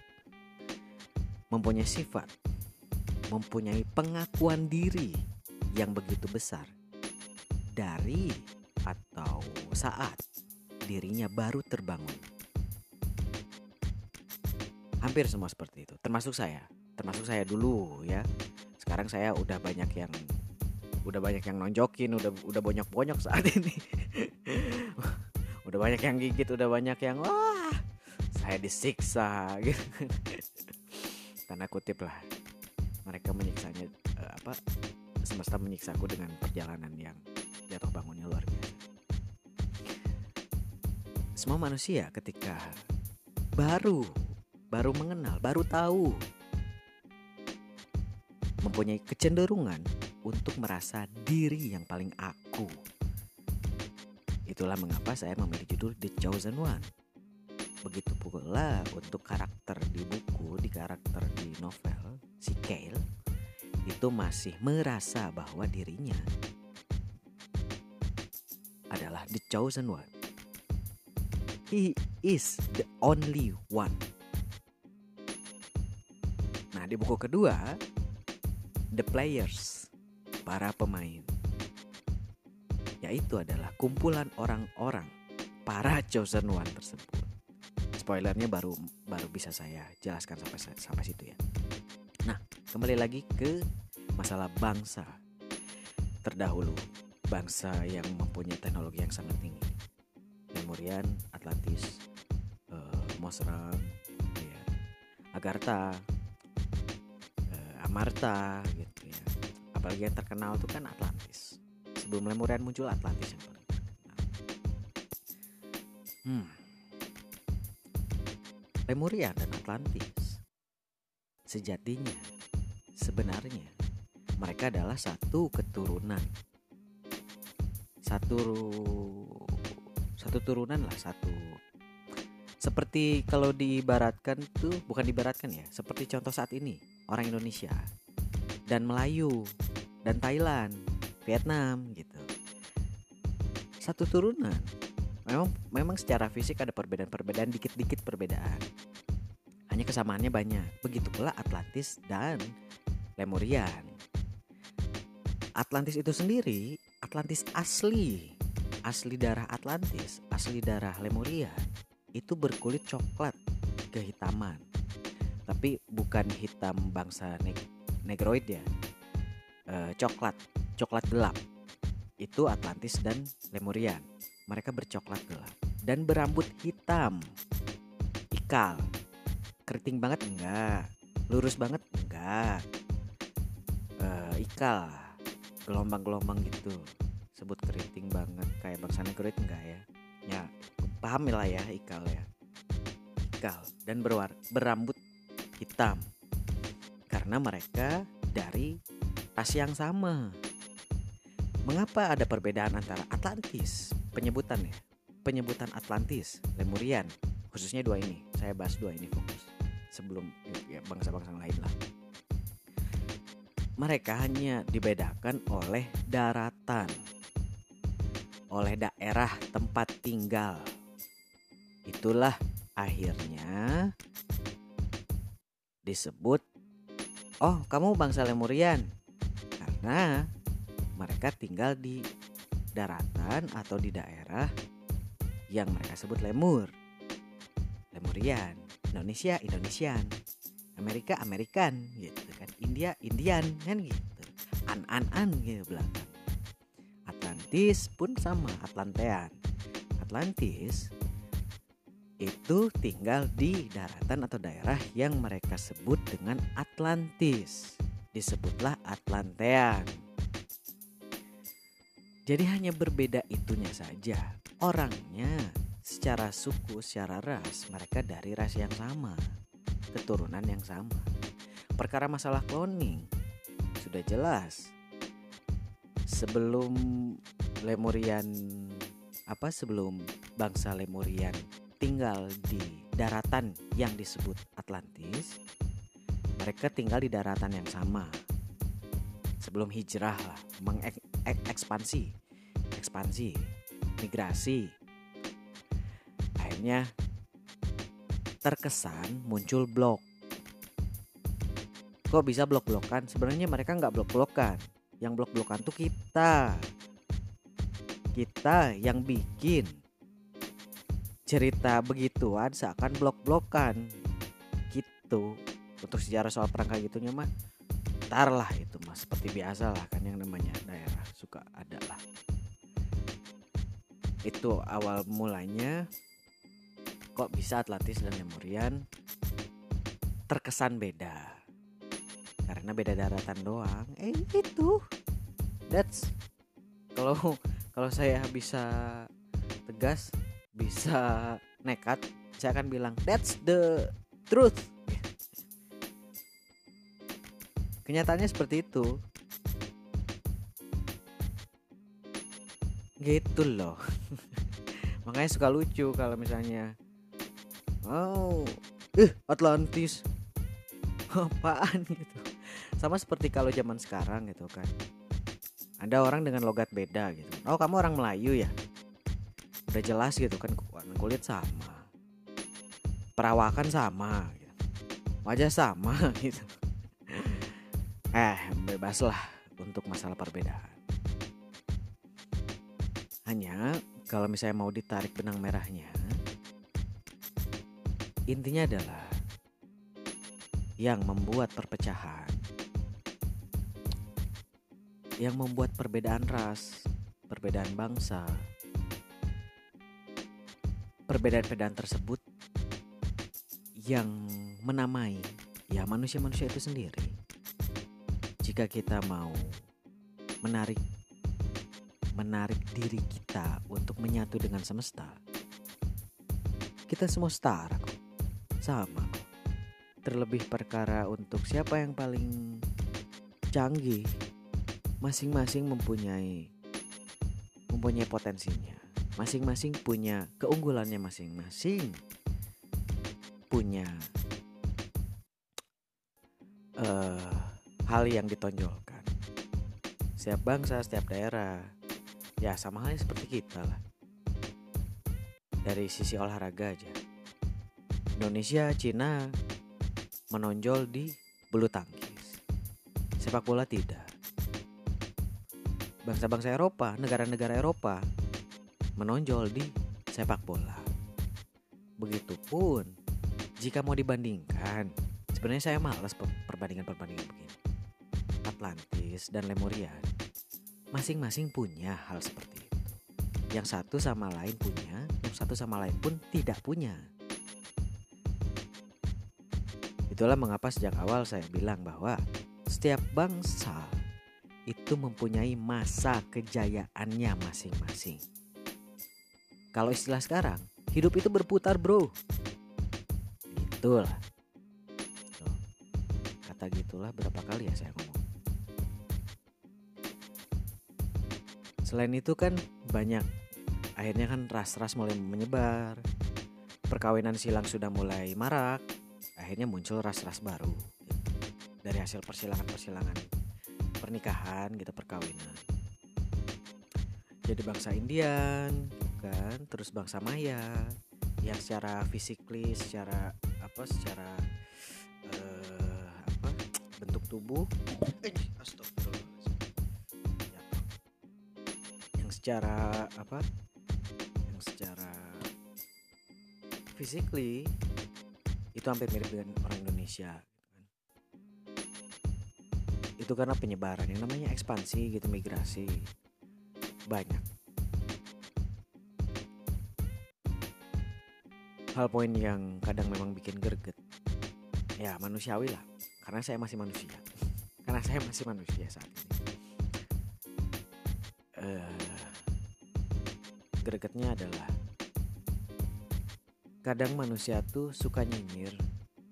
mempunyai 1.47 1.87
sifat, 1.87 2.27
mempunyai 3.31 3.87
pengakuan 3.95 4.67
diri 4.67 5.15
yang 5.79 5.95
begitu 5.95 6.27
besar 6.27 6.67
dari 7.71 8.27
atau 8.83 9.39
saat 9.71 10.19
dirinya 10.83 11.31
baru 11.31 11.63
terbangun. 11.63 12.19
Hampir 14.99 15.31
semua 15.31 15.47
seperti 15.47 15.87
itu 15.87 15.95
termasuk 16.03 16.35
saya 16.35 16.67
termasuk 16.99 17.23
saya 17.23 17.47
dulu 17.47 18.03
ya. 18.03 18.27
Sekarang 18.75 19.07
saya 19.07 19.31
udah 19.31 19.55
banyak 19.63 19.87
yang 19.95 20.11
udah 21.07 21.23
banyak 21.23 21.43
yang 21.47 21.63
nonjokin 21.63 22.11
udah 22.11 22.35
udah 22.43 22.59
banyak 22.59 22.87
bonyok 22.91 23.23
saat 23.23 23.45
ini 23.55 23.71
udah 25.75 25.91
banyak 25.91 26.01
yang 26.07 26.15
gigit 26.23 26.47
udah 26.47 26.71
banyak 26.71 26.99
yang 27.03 27.19
wah 27.19 27.75
saya 28.39 28.55
disiksa 28.55 29.51
gitu 29.67 29.83
tanda 31.51 31.67
kutip 31.67 31.99
lah 31.99 32.15
mereka 33.03 33.35
menyiksanya 33.35 33.91
uh, 34.23 34.31
apa 34.39 34.55
semesta 35.27 35.59
menyiksaku 35.59 36.07
dengan 36.07 36.31
perjalanan 36.39 36.95
yang 36.95 37.17
jatuh 37.67 37.91
bangunnya 37.91 38.31
luar 38.31 38.47
biasa 38.47 38.73
semua 41.35 41.59
manusia 41.59 42.07
ketika 42.15 42.55
baru 43.53 44.07
baru 44.75 44.91
mengenal, 44.97 45.39
baru 45.39 45.63
tahu. 45.63 46.11
Mempunyai 48.65 48.99
kecenderungan 48.99 49.79
untuk 50.25 50.57
merasa 50.57 51.05
diri 51.23 51.71
yang 51.71 51.85
paling 51.85 52.11
aku. 52.17 52.65
Itulah 54.45 54.77
mengapa 54.77 55.17
saya 55.17 55.33
memilih 55.35 55.65
judul 55.75 55.91
The 55.97 56.09
Chosen 56.17 56.55
One. 56.61 56.81
Begitu 57.85 58.17
pula 58.17 58.81
untuk 58.97 59.21
karakter 59.21 59.77
di 59.93 60.01
buku, 60.05 60.57
di 60.57 60.69
karakter 60.69 61.21
di 61.37 61.53
novel, 61.61 62.17
si 62.41 62.57
Kale 62.65 62.97
itu 63.85 64.09
masih 64.09 64.57
merasa 64.65 65.29
bahwa 65.29 65.69
dirinya 65.69 66.17
adalah 68.89 69.21
the 69.29 69.37
chosen 69.53 69.85
one. 69.85 70.09
He 71.69 71.93
is 72.25 72.57
the 72.73 72.89
only 73.05 73.53
one 73.69 73.93
Nah, 76.85 76.93
di 76.93 77.01
buku 77.01 77.17
kedua, 77.17 77.55
The 78.93 79.01
Players, 79.01 79.89
para 80.45 80.69
pemain. 80.69 81.34
Yaitu 83.05 83.37
adalah 83.37 83.69
kumpulan 83.77 84.25
orang-orang, 84.41 85.05
chosen 86.09 86.49
one 86.49 86.65
tersebut. 86.73 87.21
Spoilernya 88.01 88.49
baru 88.49 88.73
baru 89.05 89.29
bisa 89.29 89.53
saya 89.53 89.85
jelaskan 90.01 90.41
sampai 90.41 90.59
sampai 90.73 91.03
situ 91.05 91.29
ya. 91.29 91.37
Nah, 92.25 92.41
kembali 92.73 92.97
lagi 92.97 93.21
ke 93.37 93.61
masalah 94.17 94.49
bangsa 94.57 95.05
terdahulu, 96.25 96.73
bangsa 97.29 97.69
yang 97.85 98.05
mempunyai 98.17 98.57
teknologi 98.57 99.05
yang 99.05 99.13
sangat 99.13 99.37
tinggi. 99.37 99.61
Lemurian, 100.57 101.05
Atlantis, 101.29 102.01
uh, 102.73 103.05
Mosram, 103.21 103.77
ya, 104.41 104.61
Agartha, 105.37 105.93
uh, 107.53 107.85
Amarta 107.85 108.65
gitu 108.73 109.13
ya. 109.13 109.21
Apalagi 109.77 110.09
yang 110.09 110.17
terkenal 110.17 110.57
itu 110.57 110.65
kan 110.65 110.89
Atlantis. 110.89 111.14
Sebelum 112.15 112.31
Lemurian 112.31 112.63
muncul 112.63 112.87
Atlantis 112.87 113.35
yang 113.35 113.43
paling. 113.43 113.67
Hmm. 116.23 116.47
Lemuria 118.87 119.35
dan 119.35 119.51
Atlantis 119.51 120.39
sejatinya 121.43 122.15
sebenarnya 122.95 123.67
mereka 124.39 124.71
adalah 124.71 124.95
satu 124.95 125.51
keturunan 125.51 126.23
satu 127.99 128.39
satu 130.15 130.39
turunan 130.39 130.87
lah 130.87 130.95
satu 130.95 131.35
seperti 132.55 133.27
kalau 133.27 133.51
diibaratkan 133.51 134.39
tuh 134.55 134.71
bukan 134.87 135.03
diibaratkan 135.03 135.51
ya 135.51 135.67
seperti 135.67 136.15
contoh 136.15 136.31
saat 136.31 136.55
ini 136.55 136.79
orang 137.11 137.27
Indonesia 137.27 137.75
dan 138.71 138.87
Melayu 138.87 139.43
dan 140.07 140.23
Thailand 140.23 140.95
Vietnam 141.25 141.94
satu 143.85 144.09
turunan. 144.09 144.57
Memang 145.29 145.49
memang 145.69 145.97
secara 145.97 146.25
fisik 146.33 146.65
ada 146.65 146.73
perbedaan-perbedaan 146.73 147.53
dikit-dikit 147.53 148.01
perbedaan. 148.01 148.57
Hanya 149.69 149.85
kesamaannya 149.85 150.33
banyak. 150.33 150.81
Begitu 150.81 151.05
pula 151.13 151.29
Atlantis 151.37 152.01
dan 152.09 152.41
Lemurian. 153.13 153.85
Atlantis 155.55 155.95
itu 155.95 156.11
sendiri 156.11 156.75
Atlantis 156.99 157.47
asli 157.55 158.35
asli 158.83 159.15
darah 159.15 159.47
Atlantis 159.47 160.19
asli 160.27 160.59
darah 160.59 160.93
Lemuria 160.99 161.47
itu 162.11 162.35
berkulit 162.35 162.83
coklat 162.83 163.31
kehitaman. 163.93 164.59
Tapi 165.47 165.79
bukan 165.87 166.27
hitam 166.35 166.75
bangsa 166.91 167.39
neg 167.45 167.55
negroid 168.03 168.45
ya. 168.49 168.63
E, 169.65 169.95
coklat 169.95 170.35
coklat 170.75 171.05
gelap 171.07 171.37
itu 172.15 172.47
Atlantis 172.47 172.99
dan 173.03 173.19
Lemurian 173.51 173.99
mereka 174.45 174.69
bercoklat 174.69 175.21
gelap 175.25 175.53
dan 175.81 176.05
berambut 176.05 176.45
hitam. 176.61 177.17
Ikal. 178.33 178.77
Keriting 179.65 179.97
banget 179.97 180.21
enggak? 180.29 180.85
Lurus 181.33 181.57
banget 181.57 181.81
enggak? 181.97 182.61
Uh, 183.97 184.35
ikal. 184.37 184.85
Gelombang-gelombang 185.65 186.45
gitu. 186.45 186.73
Sebut 187.33 187.57
keriting 187.65 188.05
banget 188.13 188.45
kayak 188.61 188.85
bangsa 188.85 189.01
negroid 189.01 189.33
enggak 189.41 189.61
ya? 189.65 189.81
Ya, 190.25 190.41
paham 191.01 191.25
lah 191.29 191.49
ya 191.49 191.61
ikal 191.73 192.05
ya. 192.05 192.21
Ikal 193.33 193.65
dan 193.85 194.05
berwar 194.05 194.29
berambut 194.53 194.97
hitam. 195.57 195.97
Karena 197.09 197.41
mereka 197.41 198.05
dari 198.29 198.77
ras 199.33 199.51
yang 199.57 199.73
sama. 199.73 200.44
Mengapa 201.65 202.13
ada 202.13 202.29
perbedaan 202.29 202.77
antara 202.77 203.01
Atlantis? 203.09 203.89
Penyebutan 204.13 204.61
ya 204.61 204.73
penyebutan 205.25 205.73
Atlantis 205.73 206.37
Lemurian. 206.61 207.09
Khususnya 207.49 207.81
dua 207.81 207.97
ini. 207.97 208.21
Saya 208.37 208.53
bahas 208.53 208.77
dua 208.77 208.93
ini 208.93 209.09
fokus. 209.09 209.49
Sebelum 209.89 210.29
ya, 210.69 210.85
bangsa-bangsa 210.85 211.33
lain 211.33 211.57
lah. 211.57 211.73
Mereka 213.75 214.13
hanya 214.21 214.61
dibedakan 214.69 215.41
oleh 215.49 215.89
daratan. 216.05 216.87
Oleh 218.53 218.77
daerah 218.77 219.33
tempat 219.49 219.89
tinggal. 220.05 220.61
Itulah 221.89 222.37
akhirnya 222.77 223.89
disebut 225.81 226.41
oh 227.41 227.65
kamu 227.65 227.97
bangsa 227.97 228.21
Lemurian. 228.23 228.85
Karena 229.57 230.29
mereka 230.95 231.31
tinggal 231.31 231.75
di 231.75 231.99
daratan 232.75 233.47
atau 233.55 233.79
di 233.79 233.91
daerah 233.91 234.47
yang 235.47 235.71
mereka 235.71 235.95
sebut 235.95 236.19
lemur. 236.19 236.67
Lemurian, 237.95 238.59
Indonesia 238.91 239.39
Indonesian, 239.39 240.03
Amerika 240.75 241.15
Amerikan 241.23 241.79
gitu 241.95 242.19
kan, 242.35 242.49
India 242.59 242.91
Indian 242.99 243.45
kan 243.63 243.79
gitu. 243.79 244.01
An-an-an 244.67 245.31
gitu 245.45 245.63
belakang. 245.71 246.09
Atlantis 247.07 247.87
pun 247.95 248.11
sama, 248.19 248.51
Atlantean. 248.65 249.31
Atlantis 250.03 250.91
itu 252.15 252.71
tinggal 252.79 253.27
di 253.35 253.67
daratan 253.71 254.23
atau 254.23 254.39
daerah 254.39 254.79
yang 254.95 255.19
mereka 255.19 255.59
sebut 255.59 255.99
dengan 256.07 256.39
Atlantis. 256.55 257.75
Disebutlah 258.11 258.79
Atlantean. 258.87 260.04
Jadi 262.25 262.41
hanya 262.49 262.73
berbeda 262.73 263.21
itunya 263.29 263.69
saja. 263.69 264.17
Orangnya 264.65 265.29
secara 265.85 266.33
suku, 266.33 266.81
secara 266.81 267.21
ras, 267.21 267.69
mereka 267.69 268.01
dari 268.01 268.33
ras 268.33 268.57
yang 268.57 268.73
sama, 268.73 269.13
keturunan 269.93 270.41
yang 270.41 270.65
sama. 270.65 270.97
Perkara 271.77 272.09
masalah 272.09 272.41
cloning 272.49 273.05
sudah 273.77 274.01
jelas. 274.09 274.73
Sebelum 276.09 276.73
Lemurian 277.61 278.25
apa 279.29 279.53
sebelum 279.53 280.01
bangsa 280.33 280.73
Lemurian 280.73 281.33
tinggal 281.77 282.25
di 282.49 282.61
daratan 282.89 283.53
yang 283.77 283.93
disebut 283.93 284.57
Atlantis, 284.57 285.37
mereka 286.41 286.73
tinggal 286.73 287.05
di 287.05 287.09
daratan 287.13 287.53
yang 287.53 287.69
sama. 287.69 288.09
Sebelum 289.37 289.69
hijrah 289.69 290.17
lah, 290.17 290.39
ekspansi. 291.25 292.13
Ekspansi. 292.77 293.29
Migrasi. 294.01 294.69
Akhirnya 296.37 296.85
terkesan 298.45 299.25
muncul 299.25 299.65
blok. 299.65 299.97
Kok 302.05 302.21
bisa 302.21 302.45
blok-blokan? 302.45 303.09
Sebenarnya 303.09 303.49
mereka 303.49 303.73
nggak 303.73 303.91
blok-blokan. 303.91 304.55
Yang 305.01 305.13
blok-blokan 305.17 305.59
tuh 305.65 305.73
kita. 305.73 306.53
Kita 308.13 308.77
yang 308.77 309.01
bikin. 309.01 309.65
Cerita 311.25 311.81
begituan 311.81 312.53
seakan 312.53 312.93
blok-blokan. 313.01 313.89
Gitu. 314.69 315.33
Untuk 315.81 315.99
sejarah 315.99 316.29
soal 316.29 316.47
perang 316.47 316.69
kayak 316.69 316.93
gitunya 316.93 317.09
mah 317.09 317.27
tar 318.07 318.29
lah 318.31 318.49
itu 318.57 318.77
mas. 318.85 319.03
Seperti 319.03 319.31
biasa 319.33 319.73
lah 319.73 319.85
kan 319.89 320.01
yang 320.05 320.21
namanya 320.21 320.53
daerah 320.65 321.03
suka 321.17 321.41
ada 321.55 321.79
lah. 321.89 321.99
Itu 324.25 324.61
awal 324.65 325.05
mulanya 325.05 325.85
kok 327.15 327.31
bisa 327.31 327.61
Atlantis 327.61 328.01
dan 328.01 328.13
Lemurian 328.17 328.83
terkesan 330.25 330.81
beda? 330.81 331.13
Karena 332.45 332.71
beda 332.73 332.93
daratan 332.97 333.39
doang. 333.45 333.87
Eh 334.01 334.13
itu. 334.13 334.81
That's 335.69 336.09
kalau 336.95 337.37
kalau 337.75 337.89
saya 337.91 338.23
bisa 338.31 338.63
tegas 339.67 340.13
bisa 340.55 341.35
nekat 341.65 341.99
saya 342.39 342.55
akan 342.55 342.67
bilang 342.71 342.93
that's 343.03 343.35
the 343.43 343.89
truth 344.27 344.55
kenyataannya 347.85 348.25
seperti 348.27 348.65
itu. 348.65 348.97
Gitu 352.97 353.43
loh. 353.45 353.77
Makanya 355.05 355.29
suka 355.29 355.47
lucu 355.53 355.93
kalau 355.93 356.17
misalnya 356.17 356.73
oh 357.85 358.41
eh 358.97 359.13
Atlantis. 359.29 360.01
Apaan 361.15 361.85
gitu. 361.85 362.17
Sama 362.75 362.99
seperti 362.99 363.29
kalau 363.31 363.53
zaman 363.53 363.77
sekarang 363.77 364.27
gitu 364.33 364.49
kan. 364.49 364.65
Ada 365.79 366.01
orang 366.01 366.25
dengan 366.25 366.41
logat 366.41 366.73
beda 366.73 367.13
gitu. 367.13 367.29
Oh 367.45 367.61
kamu 367.61 367.85
orang 367.85 367.93
Melayu 367.93 368.33
ya? 368.33 368.49
Udah 369.69 369.83
jelas 369.85 370.17
gitu 370.17 370.35
kan 370.41 370.51
kulit 370.97 371.21
sama. 371.21 371.85
Perawakan 373.15 373.71
sama 373.71 374.27
gitu. 374.35 374.51
wajah 375.23 375.47
sama 375.47 375.95
gitu 376.25 376.43
eh 378.15 378.39
bebaslah 378.63 379.19
untuk 379.59 379.83
masalah 379.91 380.15
perbedaan 380.15 380.75
hanya 383.25 383.75
kalau 384.05 384.29
misalnya 384.29 384.61
mau 384.61 384.69
ditarik 384.69 385.17
benang 385.17 385.41
merahnya, 385.41 385.89
intinya 388.29 388.69
adalah 388.69 389.01
yang 390.77 391.01
membuat 391.01 391.49
perpecahan, 391.49 392.29
yang 395.17 395.33
membuat 395.33 395.73
perbedaan 395.73 396.21
ras, 396.29 396.85
perbedaan 397.25 397.73
bangsa, 397.73 398.29
perbedaan-perbedaan 401.09 401.73
tersebut 401.73 402.21
yang 403.89 404.05
menamai 404.61 405.17
ya 405.73 405.81
manusia-manusia 405.89 406.45
itu 406.45 406.61
sendiri. 406.61 407.14
Jika 408.45 408.69
kita 408.69 409.01
mau 409.09 409.33
menarik 410.45 410.77
menarik 412.13 412.61
diri 412.77 413.01
kita 413.01 413.57
untuk 413.73 413.97
menyatu 413.97 414.37
dengan 414.37 414.61
semesta. 414.61 415.09
Kita 416.85 417.09
semua 417.09 417.33
setara 417.33 417.73
kok. 417.81 417.97
Sama. 418.61 419.01
Terlebih 420.05 420.45
perkara 420.45 421.09
untuk 421.09 421.41
siapa 421.41 421.81
yang 421.81 421.97
paling 421.97 422.61
canggih. 423.49 424.05
Masing-masing 425.01 425.65
mempunyai 425.65 426.45
mempunyai 427.73 428.05
potensinya. 428.05 428.77
Masing-masing 429.17 429.73
punya 429.81 430.29
keunggulannya 430.37 431.01
masing-masing. 431.01 431.89
Punya 433.49 433.89
uh, 436.77 437.34
hal 437.85 438.09
yang 438.09 438.25
ditonjolkan. 438.25 439.01
Setiap 440.17 440.41
bangsa, 440.41 440.81
setiap 440.81 441.05
daerah. 441.09 441.61
Ya 442.41 442.57
sama 442.57 442.81
halnya 442.83 443.01
seperti 443.01 443.39
kita 443.41 443.61
lah. 443.61 443.79
Dari 445.65 445.89
sisi 445.89 446.17
olahraga 446.17 446.73
aja. 446.73 446.91
Indonesia 448.17 448.69
Cina 448.73 449.25
menonjol 450.33 450.89
di 450.89 451.09
bulu 451.49 451.69
tangkis. 451.69 452.41
Sepak 453.21 453.45
bola 453.45 453.65
tidak. 453.65 454.05
Bangsa-bangsa 456.05 456.53
Eropa 456.53 456.93
negara-negara 457.01 457.57
Eropa 457.57 457.97
menonjol 458.97 459.49
di 459.49 459.65
sepak 460.09 460.41
bola. 460.45 460.77
Begitupun 461.97 462.85
jika 463.57 463.81
mau 463.81 463.97
dibandingkan 463.97 464.93
sebenarnya 465.33 465.73
saya 465.73 465.79
malas 465.81 466.13
perbandingan-perbandingan 466.45 467.25
begini 467.25 467.64
Atlantis 468.47 469.29
dan 469.33 469.49
Lemuria 469.49 469.91
masing-masing 470.95 471.51
punya 471.51 471.97
hal 472.07 472.23
seperti 472.23 472.63
itu. 472.63 472.79
Yang 473.51 473.75
satu 473.75 473.99
sama 473.99 474.31
lain 474.31 474.55
punya, 474.55 475.03
yang 475.23 475.35
satu 475.35 475.51
sama 475.51 475.79
lain 475.83 475.95
pun 475.99 476.15
tidak 476.31 476.59
punya. 476.63 476.95
Itulah 480.07 480.39
mengapa 480.39 480.71
sejak 480.71 480.95
awal 481.03 481.27
saya 481.27 481.43
bilang 481.51 481.83
bahwa 481.83 482.15
setiap 482.63 483.03
bangsa 483.11 483.75
itu 484.63 484.95
mempunyai 484.95 485.59
masa 485.59 486.23
kejayaannya 486.31 487.31
masing-masing. 487.43 488.23
Kalau 489.75 489.91
istilah 489.91 490.23
sekarang, 490.23 490.59
hidup 490.95 491.11
itu 491.19 491.27
berputar, 491.27 491.75
Bro. 491.75 492.07
Itulah. 493.75 494.15
Kata 496.47 496.65
gitulah 496.71 497.11
berapa 497.11 497.43
kali 497.43 497.67
ya 497.67 497.75
saya 497.75 497.91
ngomong. 497.91 498.14
Selain 501.85 502.09
itu 502.17 502.33
kan 502.33 502.57
banyak 502.89 503.21
akhirnya 503.93 504.25
kan 504.25 504.49
ras-ras 504.49 504.97
mulai 504.97 505.13
menyebar. 505.13 506.01
Perkawinan 506.89 507.37
silang 507.37 507.69
sudah 507.69 507.93
mulai 507.93 508.33
marak. 508.33 508.81
Akhirnya 509.37 509.69
muncul 509.69 510.01
ras-ras 510.01 510.41
baru 510.41 510.73
dari 511.85 512.01
hasil 512.01 512.25
persilangan-persilangan 512.25 513.17
pernikahan 514.01 514.73
gitu 514.73 514.89
perkawinan. 514.89 515.55
Jadi 517.45 517.61
bangsa 517.61 517.93
Indian 517.93 518.89
kan, 519.21 519.57
terus 519.69 519.93
bangsa 519.93 520.17
Maya 520.25 520.57
yang 521.45 521.57
secara 521.61 522.01
fisikly, 522.09 522.73
secara 522.73 523.29
apa, 523.61 523.85
secara 523.85 524.33
uh, 525.29 526.09
apa 526.25 526.49
bentuk 527.05 527.21
tubuh, 527.29 527.69
eh, 528.25 528.33
secara 532.45 533.09
apa 533.17 533.41
yang 534.53 534.61
secara 534.61 535.09
physically 536.93 537.65
itu 538.77 538.85
hampir 538.85 539.09
mirip 539.09 539.33
dengan 539.33 539.49
orang 539.65 539.81
Indonesia 539.81 540.29
gitu 540.37 540.69
kan. 540.69 540.85
itu 543.17 543.33
karena 543.33 543.57
penyebaran 543.57 544.05
yang 544.13 544.21
namanya 544.21 544.53
ekspansi 544.53 545.17
gitu 545.17 545.25
migrasi 545.25 545.89
banyak. 547.09 547.41
Hal 551.97 552.13
poin 552.13 552.29
yang 552.29 552.77
kadang 552.77 553.09
memang 553.09 553.33
bikin 553.33 553.57
greget 553.57 553.97
ya 555.01 555.17
manusiawi 555.17 555.73
lah 555.73 555.81
karena 556.29 556.45
saya 556.45 556.61
masih 556.61 556.77
manusia. 556.77 557.09
Karena 557.89 558.01
saya 558.05 558.21
masih 558.21 558.45
manusia 558.45 558.85
saat 558.89 559.09
ini. 559.09 559.33
Uh, 561.57 562.14
gregetnya 563.85 564.33
adalah 564.33 564.65
kadang 566.81 567.13
manusia 567.13 567.61
tuh 567.61 567.93
suka 567.93 568.25
nyinyir 568.25 568.73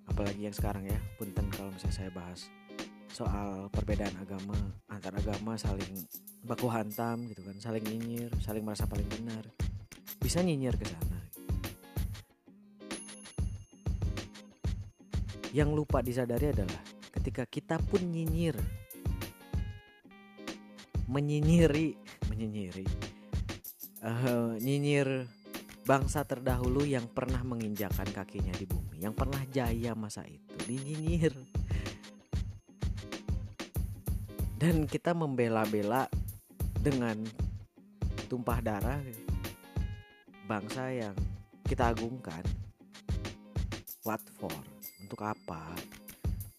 apalagi 0.05 0.45
yang 0.45 0.53
sekarang 0.53 0.85
ya 0.85 0.99
punten 1.17 1.49
kalau 1.49 1.73
misalnya 1.73 1.97
saya 1.97 2.11
bahas 2.13 2.45
soal 3.09 3.73
perbedaan 3.73 4.13
agama 4.21 4.57
antar 4.93 5.17
agama 5.17 5.57
saling 5.57 6.05
baku 6.45 6.69
hantam 6.69 7.25
gitu 7.25 7.41
kan 7.41 7.57
saling 7.57 7.81
nyinyir 7.81 8.29
saling 8.45 8.61
merasa 8.61 8.85
paling 8.85 9.05
benar 9.09 9.45
bisa 10.23 10.39
nyinyir 10.39 10.79
ke 10.79 10.87
sana. 10.87 11.19
Yang 15.51 15.69
lupa 15.75 15.99
disadari 15.99 16.49
adalah 16.49 16.79
ketika 17.11 17.43
kita 17.45 17.75
pun 17.77 18.01
nyinyir 18.01 18.57
menyinyiri 21.11 21.93
menyinyiri 22.31 22.87
uh, 24.03 24.53
nyinyir 24.59 25.25
bangsa 25.83 26.23
terdahulu 26.23 26.87
yang 26.87 27.07
pernah 27.11 27.43
menginjakan 27.43 28.07
kakinya 28.11 28.55
di 28.55 28.63
bumi, 28.67 29.03
yang 29.03 29.15
pernah 29.15 29.43
jaya 29.51 29.95
masa 29.95 30.23
itu, 30.27 30.55
dinyinyir. 30.67 31.35
Dan 34.59 34.87
kita 34.87 35.11
membela-bela 35.11 36.07
dengan 36.79 37.19
tumpah 38.31 38.63
darah 38.63 39.03
bangsa 40.47 40.87
yang 40.91 41.15
kita 41.67 41.91
agungkan. 41.91 42.43
What 44.07 44.23
for? 44.39 44.55
Untuk 45.03 45.19
apa? 45.19 45.75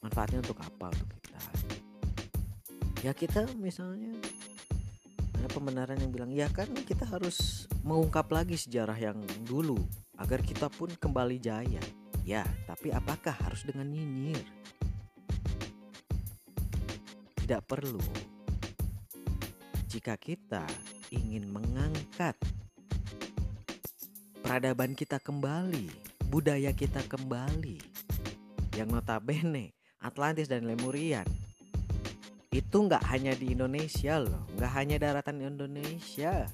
Manfaatnya 0.05 0.45
untuk 0.45 0.61
apa 0.61 0.93
untuk 0.93 1.09
kita? 1.17 1.45
Ya 3.05 3.13
kita 3.17 3.49
misalnya 3.57 4.17
ada 5.45 5.61
pembenaran 5.61 6.01
yang 6.01 6.09
bilang 6.09 6.33
ya 6.33 6.49
kan 6.49 6.73
kita 6.73 7.05
harus 7.05 7.69
mengungkap 7.85 8.33
lagi 8.33 8.57
sejarah 8.57 8.97
yang 8.97 9.21
dulu 9.45 9.77
agar 10.17 10.41
kita 10.41 10.73
pun 10.73 10.89
kembali 10.89 11.37
jaya. 11.37 11.85
Ya, 12.25 12.49
tapi 12.65 12.89
apakah 12.89 13.37
harus 13.45 13.61
dengan 13.69 13.93
nyinyir? 13.93 14.41
Tidak 17.45 17.61
perlu. 17.69 18.01
Jika 19.85 20.17
kita 20.17 20.65
ingin 21.13 21.53
mengangkat 21.53 22.41
peradaban 24.41 24.97
kita 24.97 25.21
kembali, 25.21 25.93
budaya 26.33 26.73
kita 26.73 27.05
kembali, 27.05 27.85
yang 28.81 28.89
notabene 28.89 29.77
Atlantis 30.01 30.49
dan 30.49 30.65
Lemurian 30.65 31.29
itu 32.55 32.87
nggak 32.87 33.03
hanya 33.11 33.35
di 33.35 33.51
Indonesia 33.51 34.23
loh 34.23 34.47
nggak 34.55 34.73
hanya 34.79 34.97
daratan 35.03 35.43
Indonesia. 35.43 36.47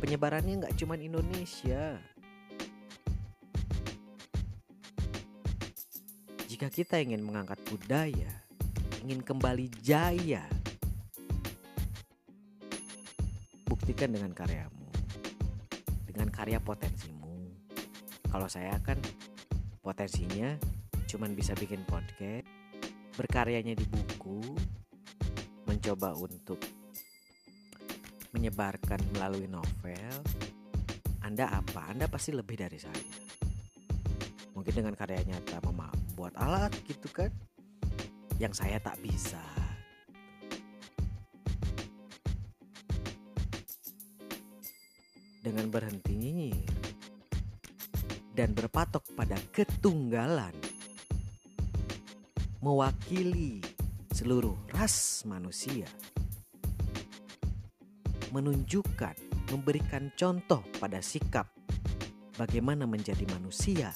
Penyebarannya 0.00 0.64
nggak 0.64 0.76
cuma 0.80 0.96
Indonesia. 0.96 2.00
Jika 6.48 6.72
kita 6.72 7.04
ingin 7.04 7.20
mengangkat 7.20 7.60
budaya 7.68 8.32
ingin 9.04 9.20
kembali 9.20 9.68
jaya 9.84 10.48
buktikan 13.68 14.08
dengan 14.08 14.32
karyamu 14.32 14.88
dengan 16.08 16.32
karya 16.32 16.56
potensimu. 16.64 17.52
Kalau 18.32 18.48
saya 18.48 18.80
kan 18.80 18.96
potensinya 19.84 20.56
cuman 21.12 21.36
bisa 21.36 21.52
bikin 21.60 21.84
podcast 21.84 22.63
berkaryanya 23.14 23.78
di 23.78 23.86
buku 23.86 24.42
mencoba 25.70 26.18
untuk 26.18 26.58
menyebarkan 28.34 28.98
melalui 29.14 29.46
novel, 29.46 30.14
Anda 31.22 31.46
apa? 31.46 31.94
Anda 31.94 32.10
pasti 32.10 32.34
lebih 32.34 32.58
dari 32.58 32.78
saya. 32.82 33.14
Mungkin 34.58 34.74
dengan 34.74 34.98
karya 34.98 35.22
nyata 35.22 35.62
membuat 35.62 36.34
alat 36.38 36.74
gitu 36.90 37.06
kan, 37.14 37.30
yang 38.42 38.50
saya 38.50 38.82
tak 38.82 38.98
bisa. 38.98 39.42
Dengan 45.44 45.70
berhenti 45.70 46.16
nyinyir 46.16 46.72
dan 48.34 48.50
berpatok 48.50 49.06
pada 49.14 49.38
ketunggalan, 49.54 50.73
mewakili 52.64 53.60
seluruh 54.08 54.56
ras 54.72 55.20
manusia 55.28 55.84
menunjukkan, 58.32 59.12
memberikan 59.52 60.08
contoh 60.16 60.64
pada 60.80 61.04
sikap 61.04 61.52
bagaimana 62.40 62.88
menjadi 62.88 63.28
manusia 63.36 63.92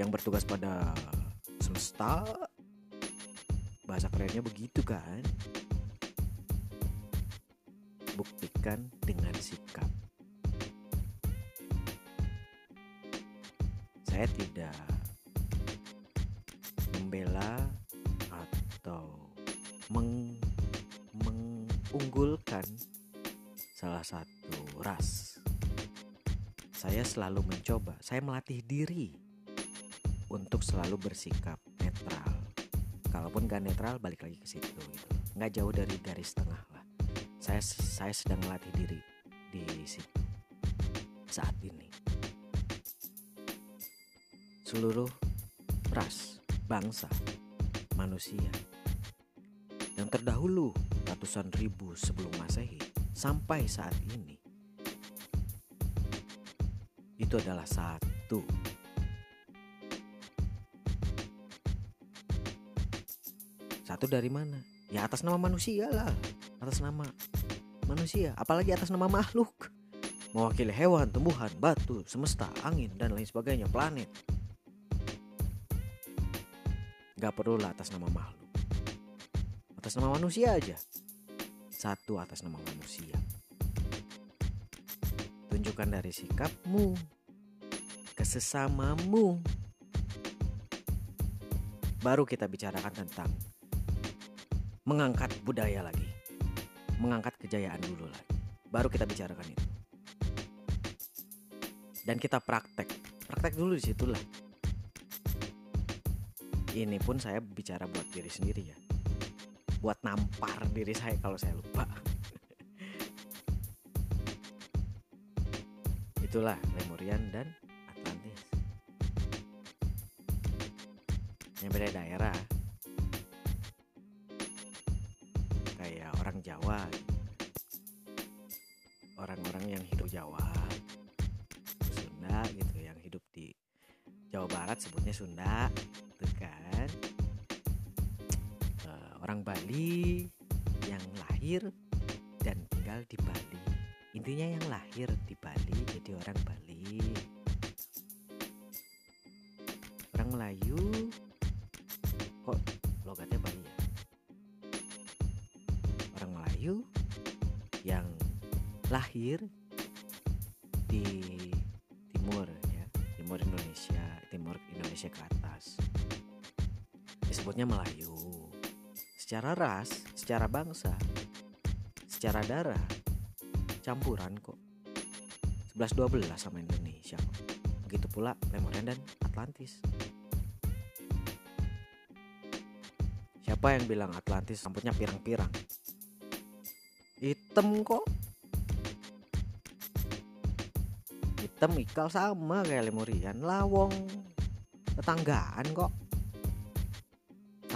yang 0.00 0.08
bertugas 0.08 0.48
pada 0.48 0.96
semesta. 1.60 2.24
Bahasa 3.84 4.08
kerennya 4.08 4.40
begitu 4.40 4.80
kan? 4.80 5.20
Buktikan 8.16 8.88
dengan 9.04 9.36
sikap. 9.36 9.89
Saya 14.20 14.36
tidak 14.36 14.76
membela 16.92 17.56
atau 18.28 19.32
meng 19.88 20.36
mengunggulkan 21.24 22.68
salah 23.56 24.04
satu 24.04 24.60
ras. 24.84 25.40
Saya 26.68 27.00
selalu 27.00 27.48
mencoba, 27.48 27.96
saya 28.04 28.20
melatih 28.20 28.60
diri 28.60 29.08
untuk 30.28 30.60
selalu 30.68 31.00
bersikap 31.00 31.56
netral. 31.80 32.44
Kalaupun 33.08 33.48
gak 33.48 33.64
netral, 33.64 33.96
balik 34.04 34.20
lagi 34.20 34.36
ke 34.36 34.44
situ 34.44 34.68
gitu. 34.68 35.08
Nggak 35.40 35.50
jauh 35.56 35.72
dari 35.72 35.96
garis 36.04 36.36
tengah 36.36 36.60
lah. 36.76 36.84
Saya 37.40 37.64
saya 37.64 38.12
sedang 38.12 38.44
melatih 38.44 38.68
diri 38.76 39.00
di 39.48 39.64
situ 39.88 40.20
saat 41.32 41.56
ini. 41.64 41.89
Seluruh 44.70 45.10
ras, 45.90 46.38
bangsa, 46.70 47.10
manusia. 47.98 48.54
Yang 49.98 50.14
terdahulu 50.14 50.70
ratusan 51.10 51.50
ribu 51.58 51.98
sebelum 51.98 52.30
Masehi 52.38 52.78
sampai 53.10 53.66
saat 53.66 53.90
ini. 54.14 54.38
Itu 57.18 57.42
adalah 57.42 57.66
satu. 57.66 58.46
Satu 63.82 64.06
dari 64.06 64.30
mana? 64.30 64.54
Ya 64.94 65.02
atas 65.02 65.26
nama 65.26 65.34
manusia 65.34 65.90
lah. 65.90 66.14
Atas 66.62 66.78
nama 66.78 67.10
manusia. 67.90 68.38
Apalagi 68.38 68.70
atas 68.70 68.94
nama 68.94 69.10
makhluk. 69.10 69.66
Mewakili 70.30 70.70
hewan 70.70 71.10
tumbuhan 71.10 71.50
batu 71.58 72.06
semesta 72.06 72.46
angin 72.62 72.94
dan 72.94 73.18
lain 73.18 73.26
sebagainya 73.26 73.66
planet 73.66 74.29
Gak 77.20 77.36
perlu 77.36 77.60
lah 77.60 77.76
atas 77.76 77.92
nama 77.92 78.08
makhluk 78.08 78.40
atas 79.90 79.96
nama 79.96 80.12
manusia 80.12 80.54
aja. 80.54 80.76
Satu 81.72 82.20
atas 82.20 82.44
nama 82.44 82.60
manusia. 82.62 83.16
Tunjukkan 85.48 85.88
dari 85.88 86.12
sikapmu 86.12 86.94
ke 88.14 88.22
sesamamu. 88.22 89.40
Baru 92.04 92.28
kita 92.28 92.44
bicarakan 92.46 92.92
tentang 92.92 93.32
mengangkat 94.84 95.32
budaya 95.48 95.82
lagi. 95.82 96.06
Mengangkat 97.02 97.40
kejayaan 97.40 97.80
dulu 97.80 98.04
lagi. 98.04 98.36
Baru 98.68 98.92
kita 98.92 99.08
bicarakan 99.08 99.48
itu. 99.48 99.66
Dan 102.04 102.20
kita 102.20 102.38
praktek. 102.38 102.94
Praktek 103.26 103.56
dulu 103.56 103.74
di 103.74 103.82
situlah. 103.82 104.20
Ini 106.70 107.02
pun 107.02 107.18
saya 107.18 107.42
bicara 107.42 107.86
buat 107.90 108.06
diri 108.14 108.30
sendiri 108.30 108.62
ya 108.62 108.78
buat 109.80 109.96
nampar 110.04 110.60
diri 110.76 110.92
saya 110.92 111.16
kalau 111.24 111.40
saya 111.40 111.56
lupa. 111.56 111.88
Itulah 116.26 116.60
Lemurian 116.76 117.32
dan 117.32 117.48
Atlantis. 117.88 118.40
Yang 121.64 121.72
beda 121.72 121.88
daerah. 121.96 122.36
Kayak 125.80 126.12
orang 126.20 126.36
Jawa. 126.44 126.84
Orang-orang 129.16 129.80
yang 129.80 129.84
hidup 129.88 130.12
Jawa. 130.12 130.44
Sunda 131.88 132.44
gitu 132.52 132.84
yang 132.84 133.00
hidup 133.00 133.24
di 133.32 133.48
Jawa 134.28 134.44
Barat 134.44 134.76
sebutnya 134.76 135.16
Sunda. 135.16 135.72
Orang 139.30 139.46
Bali 139.46 140.26
yang 140.90 141.04
lahir 141.22 141.62
dan 142.42 142.58
tinggal 142.66 142.98
di 143.06 143.14
Bali. 143.22 143.62
Intinya 144.18 144.58
yang 144.58 144.64
lahir 144.66 145.06
di 145.22 145.38
Bali 145.38 145.78
jadi 145.86 146.18
orang 146.18 146.38
Bali. 146.42 146.98
Orang 150.18 150.34
Melayu 150.34 150.82
kok 152.42 152.58
logatnya 153.06 153.38
Bali 153.38 153.62
ya? 153.62 153.78
Orang 156.18 156.30
Melayu 156.34 156.74
yang 157.86 158.10
lahir 158.90 159.38
di 160.90 161.06
timur 162.18 162.50
ya, 162.74 162.84
timur 163.14 163.38
Indonesia, 163.38 164.02
timur 164.26 164.58
Indonesia 164.74 165.06
ke 165.06 165.22
atas. 165.22 165.78
Disebutnya 167.30 167.62
Melayu 167.62 168.09
secara 169.30 169.54
ras, 169.54 170.02
secara 170.18 170.50
bangsa, 170.50 170.90
secara 172.02 172.42
darah, 172.42 172.82
campuran 173.78 174.34
kok. 174.42 174.58
11-12 175.78 176.34
sama 176.34 176.58
Indonesia. 176.58 177.14
Begitu 177.86 178.10
pula 178.10 178.34
Lemurian 178.50 178.90
dan 178.90 178.98
Atlantis. 179.22 179.78
Siapa 183.46 183.70
yang 183.70 183.86
bilang 183.86 184.10
Atlantis 184.18 184.66
rambutnya 184.66 184.90
pirang-pirang? 184.98 185.54
Hitam 187.22 187.86
kok. 187.86 188.02
Hitam 191.38 191.78
ikal 191.78 192.10
sama 192.10 192.66
kayak 192.66 192.90
Lemurian. 192.90 193.38
Lawong 193.46 193.94
tetanggaan 194.98 195.70
kok 195.70 195.99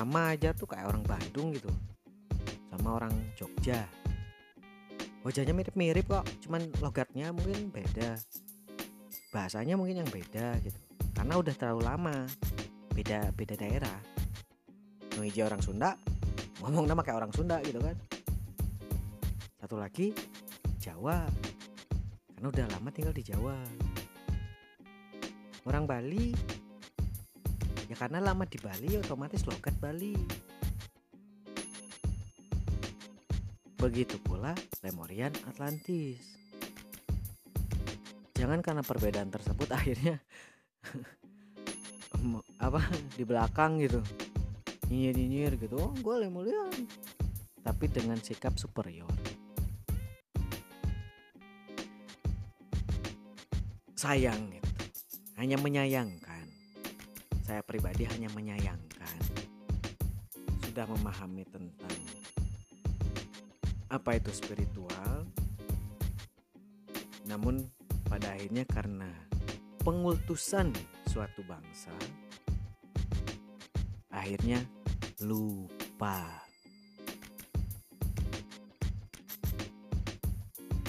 sama 0.05 0.37
aja 0.37 0.53
tuh 0.53 0.69
kayak 0.69 0.93
orang 0.93 1.01
Bandung 1.01 1.57
gitu. 1.57 1.73
Sama 2.69 3.01
orang 3.01 3.17
Jogja. 3.41 3.89
Wajahnya 5.25 5.57
mirip-mirip 5.57 6.05
kok 6.05 6.29
cuman 6.45 6.69
logatnya 6.85 7.33
mungkin 7.33 7.73
beda. 7.73 8.21
Bahasanya 9.33 9.81
mungkin 9.81 10.05
yang 10.05 10.11
beda 10.13 10.61
gitu. 10.61 10.77
Karena 11.17 11.41
udah 11.41 11.57
terlalu 11.57 11.89
lama. 11.89 12.29
Beda 12.93 13.33
beda 13.33 13.57
daerah. 13.57 13.97
Nuhija 15.17 15.49
orang 15.49 15.65
Sunda 15.65 15.97
ngomong 16.61 16.85
nama 16.85 17.01
kayak 17.01 17.25
orang 17.25 17.33
Sunda 17.33 17.65
gitu 17.65 17.81
kan. 17.81 17.97
Satu 19.57 19.81
lagi 19.81 20.13
Jawa. 20.85 21.25
Karena 22.37 22.47
udah 22.53 22.67
lama 22.77 22.93
tinggal 22.93 23.17
di 23.17 23.25
Jawa. 23.25 23.57
Orang 25.65 25.89
Bali 25.89 26.37
Ya 27.95 28.11
karena 28.11 28.19
lama 28.19 28.43
di 28.43 28.59
Bali 28.59 28.99
otomatis 28.99 29.47
logat 29.47 29.71
Bali. 29.79 30.19
Begitu 33.79 34.19
pula 34.19 34.51
Lemurian 34.83 35.31
Atlantis. 35.47 36.19
Jangan 38.35 38.67
karena 38.67 38.83
perbedaan 38.83 39.31
tersebut 39.31 39.71
akhirnya 39.79 40.19
apa 42.67 42.83
di 43.15 43.23
belakang 43.23 43.79
gitu. 43.79 44.03
Nyinyir 44.91 45.15
nyinyir 45.15 45.53
gitu. 45.63 45.79
Oh 45.79 45.95
gue 45.95 46.15
Lemurian 46.19 46.75
tapi 47.63 47.87
dengan 47.87 48.19
sikap 48.19 48.59
superior. 48.59 49.15
Sayang 53.95 54.51
gitu. 54.51 54.71
Hanya 55.39 55.63
menyayangkan 55.63 56.24
saya 57.45 57.61
pribadi 57.61 58.09
hanya 58.09 58.33
menyayangkan 58.33 59.21
sudah 60.65 60.89
memahami 60.89 61.45
tentang 61.45 61.95
apa 63.93 64.17
itu 64.17 64.33
spiritual. 64.33 65.29
Namun 67.29 67.63
pada 68.09 68.35
akhirnya 68.35 68.67
karena 68.67 69.07
pengultusan 69.85 70.73
suatu 71.07 71.45
bangsa 71.45 71.93
akhirnya 74.09 74.65
lupa. 75.23 76.43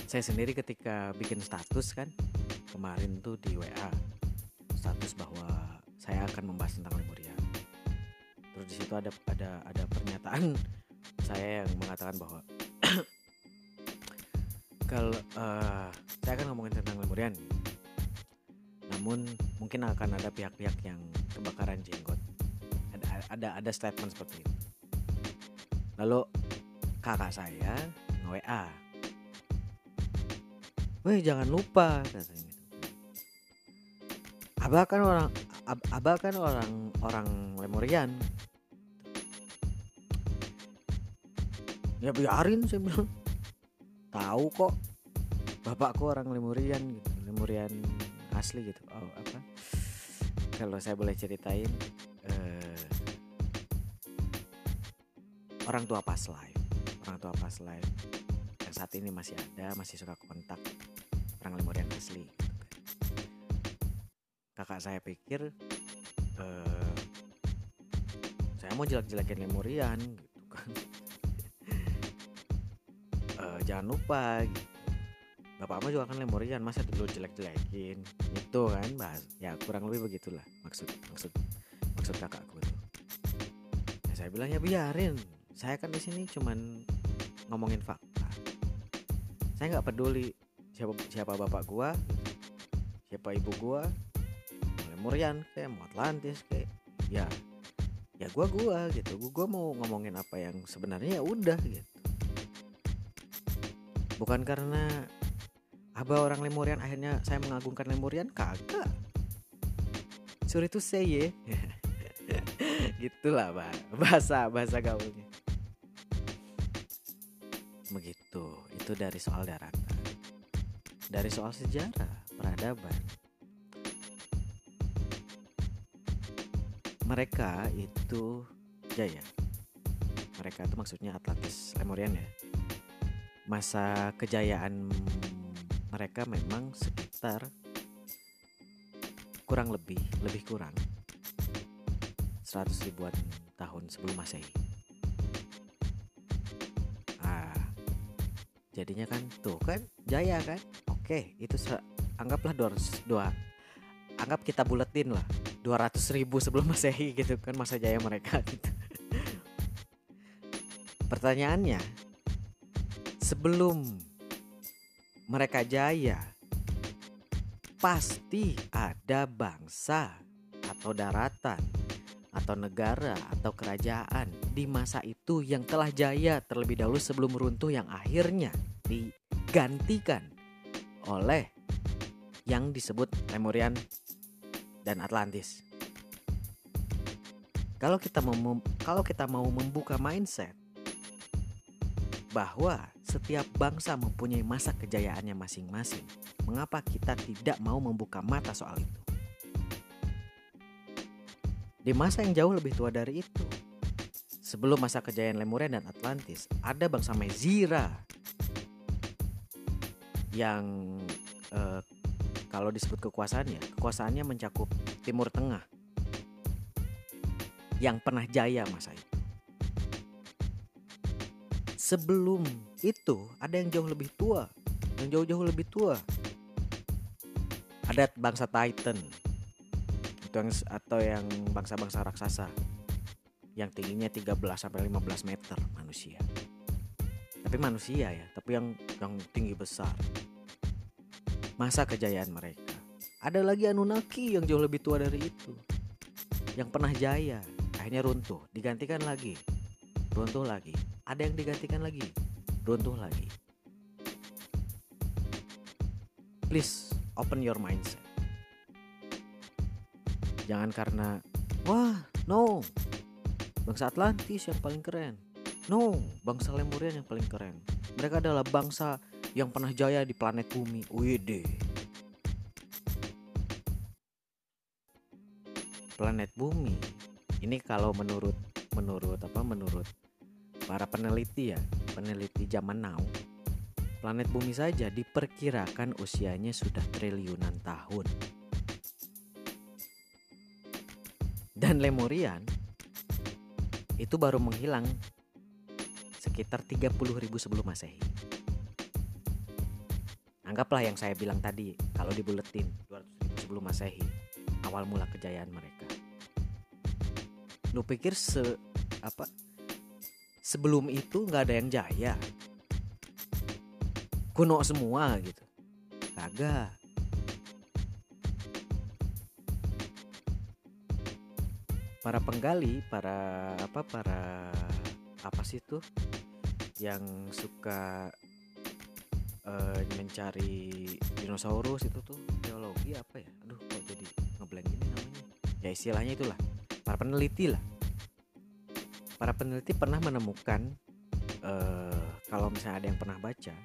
Saya 0.07 0.23
sendiri 0.23 0.55
ketika 0.55 1.11
bikin 1.19 1.43
status 1.43 1.91
kan 1.91 2.07
kemarin 2.71 3.19
tuh 3.19 3.35
di 3.43 3.59
WA 3.59 3.91
status 4.79 5.13
bahwa 5.19 5.75
saya 6.05 6.21
akan 6.29 6.53
membahas 6.53 6.77
tentang 6.77 6.93
Lemuria. 7.01 7.33
Terus 8.53 8.65
di 8.69 8.75
situ 8.77 8.93
ada 8.93 9.09
ada 9.25 9.49
ada 9.65 9.83
pernyataan 9.89 10.53
saya 11.27 11.65
yang 11.65 11.69
mengatakan 11.81 12.15
bahwa 12.21 12.39
kalau 14.91 15.17
uh, 15.35 15.89
saya 16.21 16.33
akan 16.37 16.53
ngomongin 16.53 16.77
tentang 16.77 17.01
Lemurian. 17.01 17.33
Namun 18.95 19.25
mungkin 19.57 19.81
akan 19.81 20.13
ada 20.15 20.29
pihak-pihak 20.29 20.77
yang 20.85 21.01
kebakaran 21.33 21.81
jenggot. 21.81 22.21
Ada 22.93 23.05
ada 23.33 23.47
ada 23.57 23.71
statement 23.73 24.13
seperti 24.13 24.45
itu. 24.45 24.53
Lalu 25.97 26.21
kakak 27.05 27.33
saya 27.33 27.73
nge 28.25 28.41
WA 28.41 28.63
Weh 31.05 31.21
jangan 31.21 31.45
lupa 31.45 32.01
katanya 32.09 32.53
Abah 34.65 34.89
kan 34.89 35.05
orang 35.05 35.29
ab, 35.65 35.79
Abah 35.91 36.17
kan 36.21 36.35
orang 36.37 36.93
orang 37.01 37.27
Lemurian. 37.57 38.09
Ya 42.01 42.13
biarin 42.13 42.65
saya 42.69 42.81
bilang. 42.81 43.09
Tahu 44.15 44.45
kok 44.55 44.73
bapakku 45.67 46.07
orang 46.07 46.31
Lemurian 46.31 46.79
gitu 46.79 47.11
Lemurian 47.27 47.73
asli 48.31 48.63
gitu. 48.63 48.79
Oh 48.95 49.09
apa? 49.11 49.39
Kalau 50.55 50.79
saya 50.79 50.95
boleh 50.95 51.11
ceritain 51.19 51.67
uh, 52.31 52.79
orang 55.67 55.83
tua 55.83 55.99
pas 55.99 56.21
live 56.31 56.55
orang 57.03 57.19
tua 57.19 57.33
pas 57.35 57.55
live. 57.59 57.89
Yang 58.63 58.73
saat 58.79 58.91
ini 58.95 59.11
masih 59.11 59.35
ada 59.35 59.75
masih 59.75 59.99
suka 59.99 60.15
kontak 60.15 60.63
orang 61.43 61.59
Lemurian 61.59 61.89
asli. 61.91 62.44
Kakak 64.65 64.81
saya 64.81 64.97
pikir 64.97 65.53
uh, 66.41 66.95
saya 68.57 68.73
mau 68.73 68.89
jelek-jelekin 68.89 69.45
Lemurian 69.45 70.01
gitu 70.01 70.41
kan. 70.49 70.69
Uh, 73.37 73.59
jangan 73.69 73.93
lupa 73.93 74.41
gitu. 74.41 74.73
Bapak 75.61 75.85
Ama 75.85 75.87
juga 75.93 76.09
kan 76.09 76.17
lemurian 76.19 76.59
masa 76.65 76.81
dulu 76.81 77.05
jelek-jelekin? 77.07 78.01
Itu 78.33 78.73
kan 78.73 78.89
bahas 78.97 79.21
ya 79.37 79.53
kurang 79.69 79.85
lebih 79.85 80.09
begitulah 80.09 80.43
maksud 80.65 80.89
maksud 81.13 81.31
maksud 81.95 82.15
kakakku 82.19 82.59
tuh 82.59 82.75
ya, 84.09 84.13
saya 84.17 84.29
bilang 84.33 84.49
ya 84.49 84.57
biarin. 84.57 85.13
Saya 85.53 85.77
kan 85.77 85.93
di 85.93 86.01
sini 86.01 86.25
cuman 86.25 86.83
ngomongin 87.53 87.79
fakta. 87.85 88.27
Saya 89.55 89.77
nggak 89.77 89.93
peduli 89.93 90.33
siapa 90.75 90.91
siapa 91.07 91.37
bapak 91.39 91.63
gua 91.69 91.95
siapa 93.07 93.31
ibu 93.31 93.53
gua 93.61 93.87
lemurian 95.05 95.45
kayak 95.53 95.69
mau 95.69 95.85
Atlantis 95.85 96.41
kayak 96.49 96.65
ya 97.13 97.29
ya 98.17 98.25
gua 98.33 98.49
gua 98.49 98.89
gitu 98.89 99.21
gua, 99.21 99.29
gua 99.29 99.45
mau 99.45 99.65
ngomongin 99.77 100.17
apa 100.17 100.41
yang 100.41 100.65
sebenarnya 100.65 101.21
ya 101.21 101.23
udah 101.23 101.61
gitu 101.61 101.85
bukan 104.17 104.41
karena 104.41 105.05
Abah 105.93 106.25
orang 106.25 106.41
Lemurian 106.41 106.81
akhirnya 106.81 107.23
saya 107.23 107.39
mengagungkan 107.39 107.87
Lemurian 107.87 108.27
kagak. 108.27 108.83
Sorry 110.43 110.67
to 110.67 110.83
say 110.83 111.07
ya. 111.07 111.31
Gitulah 112.99 113.55
bah 113.55 113.71
bahasa 113.95 114.51
bahasa 114.51 114.83
gaulnya. 114.83 115.23
Begitu. 117.95 118.43
Itu 118.75 118.91
dari 118.91 119.23
soal 119.23 119.47
daratan. 119.47 119.95
Dari 121.07 121.31
soal 121.31 121.55
sejarah, 121.55 122.27
peradaban. 122.35 123.24
Mereka 127.05 127.69
itu 127.77 128.41
jaya. 128.97 129.21
Mereka 130.41 130.65
itu 130.65 130.73
maksudnya 130.73 131.13
Atlantis 131.13 131.77
Lemurian 131.77 132.17
ya. 132.17 132.25
Masa 133.45 134.09
kejayaan 134.17 134.89
mereka 135.93 136.25
memang 136.25 136.73
sekitar 136.73 137.45
kurang 139.45 139.69
lebih 139.69 140.01
lebih 140.25 140.41
kurang 140.49 140.73
100 142.41 142.89
ribuan 142.89 143.13
tahun 143.53 143.85
sebelum 143.85 144.17
masehi. 144.17 144.49
Ah, 147.21 147.53
jadinya 148.73 149.05
kan 149.05 149.21
tuh 149.45 149.61
kan 149.61 149.77
jaya 150.09 150.41
kan? 150.41 150.57
Oke, 150.89 151.37
itu 151.37 151.53
anggaplah 152.17 152.57
dua, 152.57 152.73
dua 153.05 153.29
anggap 154.17 154.41
kita 154.41 154.65
buletin 154.65 155.13
lah 155.13 155.44
200 155.65 155.97
ribu 156.13 156.37
sebelum 156.37 156.69
masehi 156.69 157.17
gitu 157.17 157.41
kan 157.41 157.57
masa 157.57 157.81
jaya 157.81 157.97
mereka 157.97 158.45
gitu. 158.45 158.69
Pertanyaannya, 161.09 161.81
sebelum 163.17 163.81
mereka 165.25 165.65
jaya, 165.65 166.21
pasti 167.81 168.53
ada 168.69 169.25
bangsa 169.25 170.13
atau 170.69 170.93
daratan 170.93 171.61
atau 172.35 172.53
negara 172.53 173.15
atau 173.33 173.53
kerajaan 173.53 174.27
di 174.53 174.69
masa 174.69 175.01
itu 175.01 175.41
yang 175.41 175.65
telah 175.65 175.89
jaya 175.89 176.41
terlebih 176.45 176.77
dahulu 176.77 176.99
sebelum 177.01 177.31
runtuh 177.33 177.73
yang 177.73 177.87
akhirnya 177.89 178.53
digantikan 178.85 180.29
oleh 181.09 181.53
yang 182.45 182.69
disebut 182.69 183.09
Lemurian 183.33 183.73
dan 184.85 185.01
Atlantis. 185.01 185.65
Kalau 187.81 187.97
kita 187.97 188.21
mau 188.21 188.61
kalau 188.85 189.01
kita 189.01 189.25
mau 189.25 189.43
membuka 189.49 189.97
mindset 189.97 190.53
bahwa 192.29 192.83
setiap 193.01 193.47
bangsa 193.55 193.95
mempunyai 193.95 194.43
masa 194.43 194.75
kejayaannya 194.75 195.33
masing-masing. 195.33 196.03
Mengapa 196.43 196.83
kita 196.83 197.15
tidak 197.15 197.57
mau 197.63 197.79
membuka 197.79 198.19
mata 198.19 198.51
soal 198.51 198.75
itu? 198.75 198.99
Di 201.85 201.93
masa 201.95 202.27
yang 202.27 202.33
jauh 202.33 202.53
lebih 202.57 202.73
tua 202.75 202.89
dari 202.91 203.21
itu, 203.21 203.45
sebelum 204.43 204.81
masa 204.81 204.99
kejayaan 205.05 205.37
Lemuria 205.37 205.69
dan 205.69 205.85
Atlantis, 205.85 206.49
ada 206.65 206.89
bangsa 206.89 207.13
Mezira 207.13 207.87
yang 210.35 210.65
eh, 211.53 211.79
kalau 212.55 212.71
disebut 212.71 213.11
kekuasaannya, 213.11 213.59
kekuasaannya 213.75 214.23
mencakup 214.23 214.71
Timur 215.03 215.27
Tengah 215.27 215.67
yang 217.83 217.99
pernah 217.99 218.23
jaya 218.23 218.63
masa 218.71 218.95
itu 218.95 219.15
sebelum 221.85 222.41
itu 222.81 223.29
ada 223.37 223.61
yang 223.61 223.69
jauh 223.69 223.85
lebih 223.85 224.09
tua, 224.17 224.49
yang 224.97 225.13
jauh-jauh 225.13 225.45
lebih 225.45 225.69
tua. 225.69 225.93
Ada 227.85 228.09
bangsa 228.17 228.49
Titan, 228.49 228.97
itu 230.25 230.33
yang 230.33 230.49
atau 230.65 230.97
yang 230.97 231.25
bangsa-bangsa 231.53 232.01
raksasa 232.01 232.49
yang 233.53 233.69
tingginya 233.69 234.09
13 234.09 234.33
sampai 234.57 234.81
15 234.89 235.29
meter 235.29 235.57
manusia. 235.77 236.17
Tapi 237.45 237.57
manusia 237.61 238.09
ya, 238.09 238.25
tapi 238.33 238.57
yang 238.57 238.73
yang 238.97 239.13
tinggi 239.29 239.53
besar. 239.53 239.93
Masa 241.55 241.87
kejayaan 241.87 242.31
mereka. 242.31 242.75
Ada 243.23 243.41
lagi 243.41 243.65
Anunnaki 243.65 244.35
yang 244.35 244.45
jauh 244.45 244.61
lebih 244.61 244.83
tua 244.83 245.01
dari 245.01 245.17
itu. 245.17 245.53
Yang 246.59 246.69
pernah 246.71 246.91
jaya, 246.93 247.39
akhirnya 247.79 248.05
runtuh, 248.05 248.43
digantikan 248.51 249.01
lagi. 249.03 249.35
Runtuh 250.15 250.47
lagi, 250.47 250.71
ada 251.05 251.21
yang 251.21 251.37
digantikan 251.37 251.85
lagi 251.85 252.09
runtuh 252.65 252.97
lagi 252.97 253.29
please 256.49 256.89
open 257.13 257.45
your 257.45 257.57
mindset 257.61 258.01
jangan 260.49 260.73
karena 260.73 261.07
wah 261.69 261.93
no 262.25 262.65
bangsa 263.69 263.93
Atlantis 263.93 264.49
yang 264.49 264.57
paling 264.65 264.81
keren 264.81 265.13
no 265.69 266.01
bangsa 266.25 266.57
Lemurian 266.57 267.01
yang 267.01 267.07
paling 267.07 267.25
keren 267.29 267.61
mereka 268.01 268.17
adalah 268.17 268.41
bangsa 268.41 268.97
yang 269.35 269.51
pernah 269.51 269.75
jaya 269.75 270.07
di 270.07 270.15
planet 270.15 270.47
bumi 270.47 270.87
wede 270.89 271.43
planet 275.99 276.31
bumi 276.33 276.75
ini 277.45 277.61
kalau 277.61 277.93
menurut 277.93 278.33
menurut 278.73 279.19
apa 279.21 279.41
menurut 279.45 279.87
para 280.65 280.89
peneliti 280.89 281.53
ya, 281.53 281.61
peneliti 281.93 282.49
zaman 282.49 282.81
now, 282.81 282.97
planet 284.01 284.25
bumi 284.33 284.51
saja 284.51 284.89
diperkirakan 284.89 285.93
usianya 286.01 286.49
sudah 286.49 286.81
triliunan 286.89 287.61
tahun. 287.61 288.05
Dan 291.55 291.79
Lemurian 291.79 292.43
itu 293.95 294.19
baru 294.19 294.41
menghilang 294.41 294.83
sekitar 296.19 296.65
30.000 296.67 296.91
sebelum 297.39 297.63
Masehi. 297.63 298.14
Anggaplah 300.45 300.85
yang 300.85 300.93
saya 300.93 301.17
bilang 301.17 301.41
tadi, 301.41 301.73
kalau 301.97 302.13
dibuletin 302.13 302.69
200.000 302.85 303.41
sebelum 303.41 303.65
Masehi, 303.65 304.05
awal 304.69 304.85
mula 304.85 305.09
kejayaan 305.09 305.49
mereka. 305.49 305.89
Lu 307.73 307.81
pikir 307.81 308.13
se 308.13 308.55
apa 309.01 309.25
sebelum 310.45 310.93
itu 310.93 311.25
nggak 311.25 311.49
ada 311.49 311.53
yang 311.57 311.67
jaya? 311.73 312.13
Kuno 314.37 314.61
semua 314.61 315.17
gitu. 315.17 315.41
Kagak. 316.13 316.69
Para 322.05 322.21
penggali, 322.21 322.85
para 322.85 323.57
apa 323.57 323.81
para 323.81 324.53
apa 325.25 325.41
sih 325.41 325.57
tuh 325.57 325.81
yang 326.77 327.01
suka 327.33 328.13
uh, 329.45 329.79
mencari 329.97 330.85
dinosaurus 331.17 331.87
itu 331.87 331.99
tuh 332.01 332.17
geologi 332.43 332.93
apa 332.93 333.21
ya? 333.21 333.29
Aduh 333.47 333.57
kok 333.57 333.81
jadi 333.85 334.05
ngeblank 334.41 334.67
ini 334.69 334.85
namanya. 334.91 335.23
Ya 335.61 335.69
istilahnya 335.73 336.13
itulah 336.13 336.37
para 336.83 336.97
peneliti 336.99 337.49
lah. 337.49 337.61
Para 339.15 339.31
peneliti 339.31 339.71
pernah 339.71 339.97
menemukan 340.03 340.75
uh, 341.45 342.05
kalau 342.27 342.51
misalnya 342.51 342.83
ada 342.83 342.87
yang 342.91 342.99
pernah 342.99 343.17
baca 343.21 343.55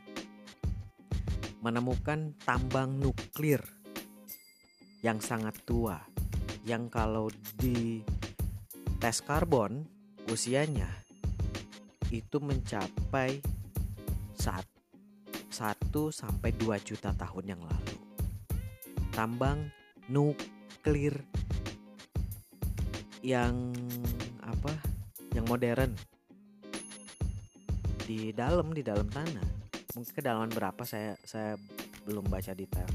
menemukan 1.60 2.32
tambang 2.40 2.96
nuklir 2.96 3.60
yang 5.04 5.20
sangat 5.20 5.60
tua 5.68 6.00
yang 6.64 6.88
kalau 6.88 7.28
di 7.56 8.00
tes 9.00 9.20
karbon 9.20 9.84
usianya 10.28 10.88
itu 12.12 12.40
mencapai 12.40 13.40
1 15.60 15.92
sampai 16.08 16.56
2 16.56 16.72
juta 16.80 17.12
tahun 17.12 17.52
yang 17.52 17.60
lalu. 17.60 17.96
Tambang 19.12 19.68
nuklir 20.08 21.20
yang 23.20 23.76
apa? 24.40 24.72
Yang 25.36 25.44
modern 25.44 25.92
di 28.08 28.32
dalam 28.32 28.72
di 28.72 28.80
dalam 28.80 29.04
tanah. 29.04 29.44
Mungkin 29.92 30.12
kedalaman 30.16 30.48
berapa 30.48 30.80
saya 30.88 31.12
saya 31.28 31.60
belum 32.08 32.24
baca 32.32 32.56
detail. 32.56 32.88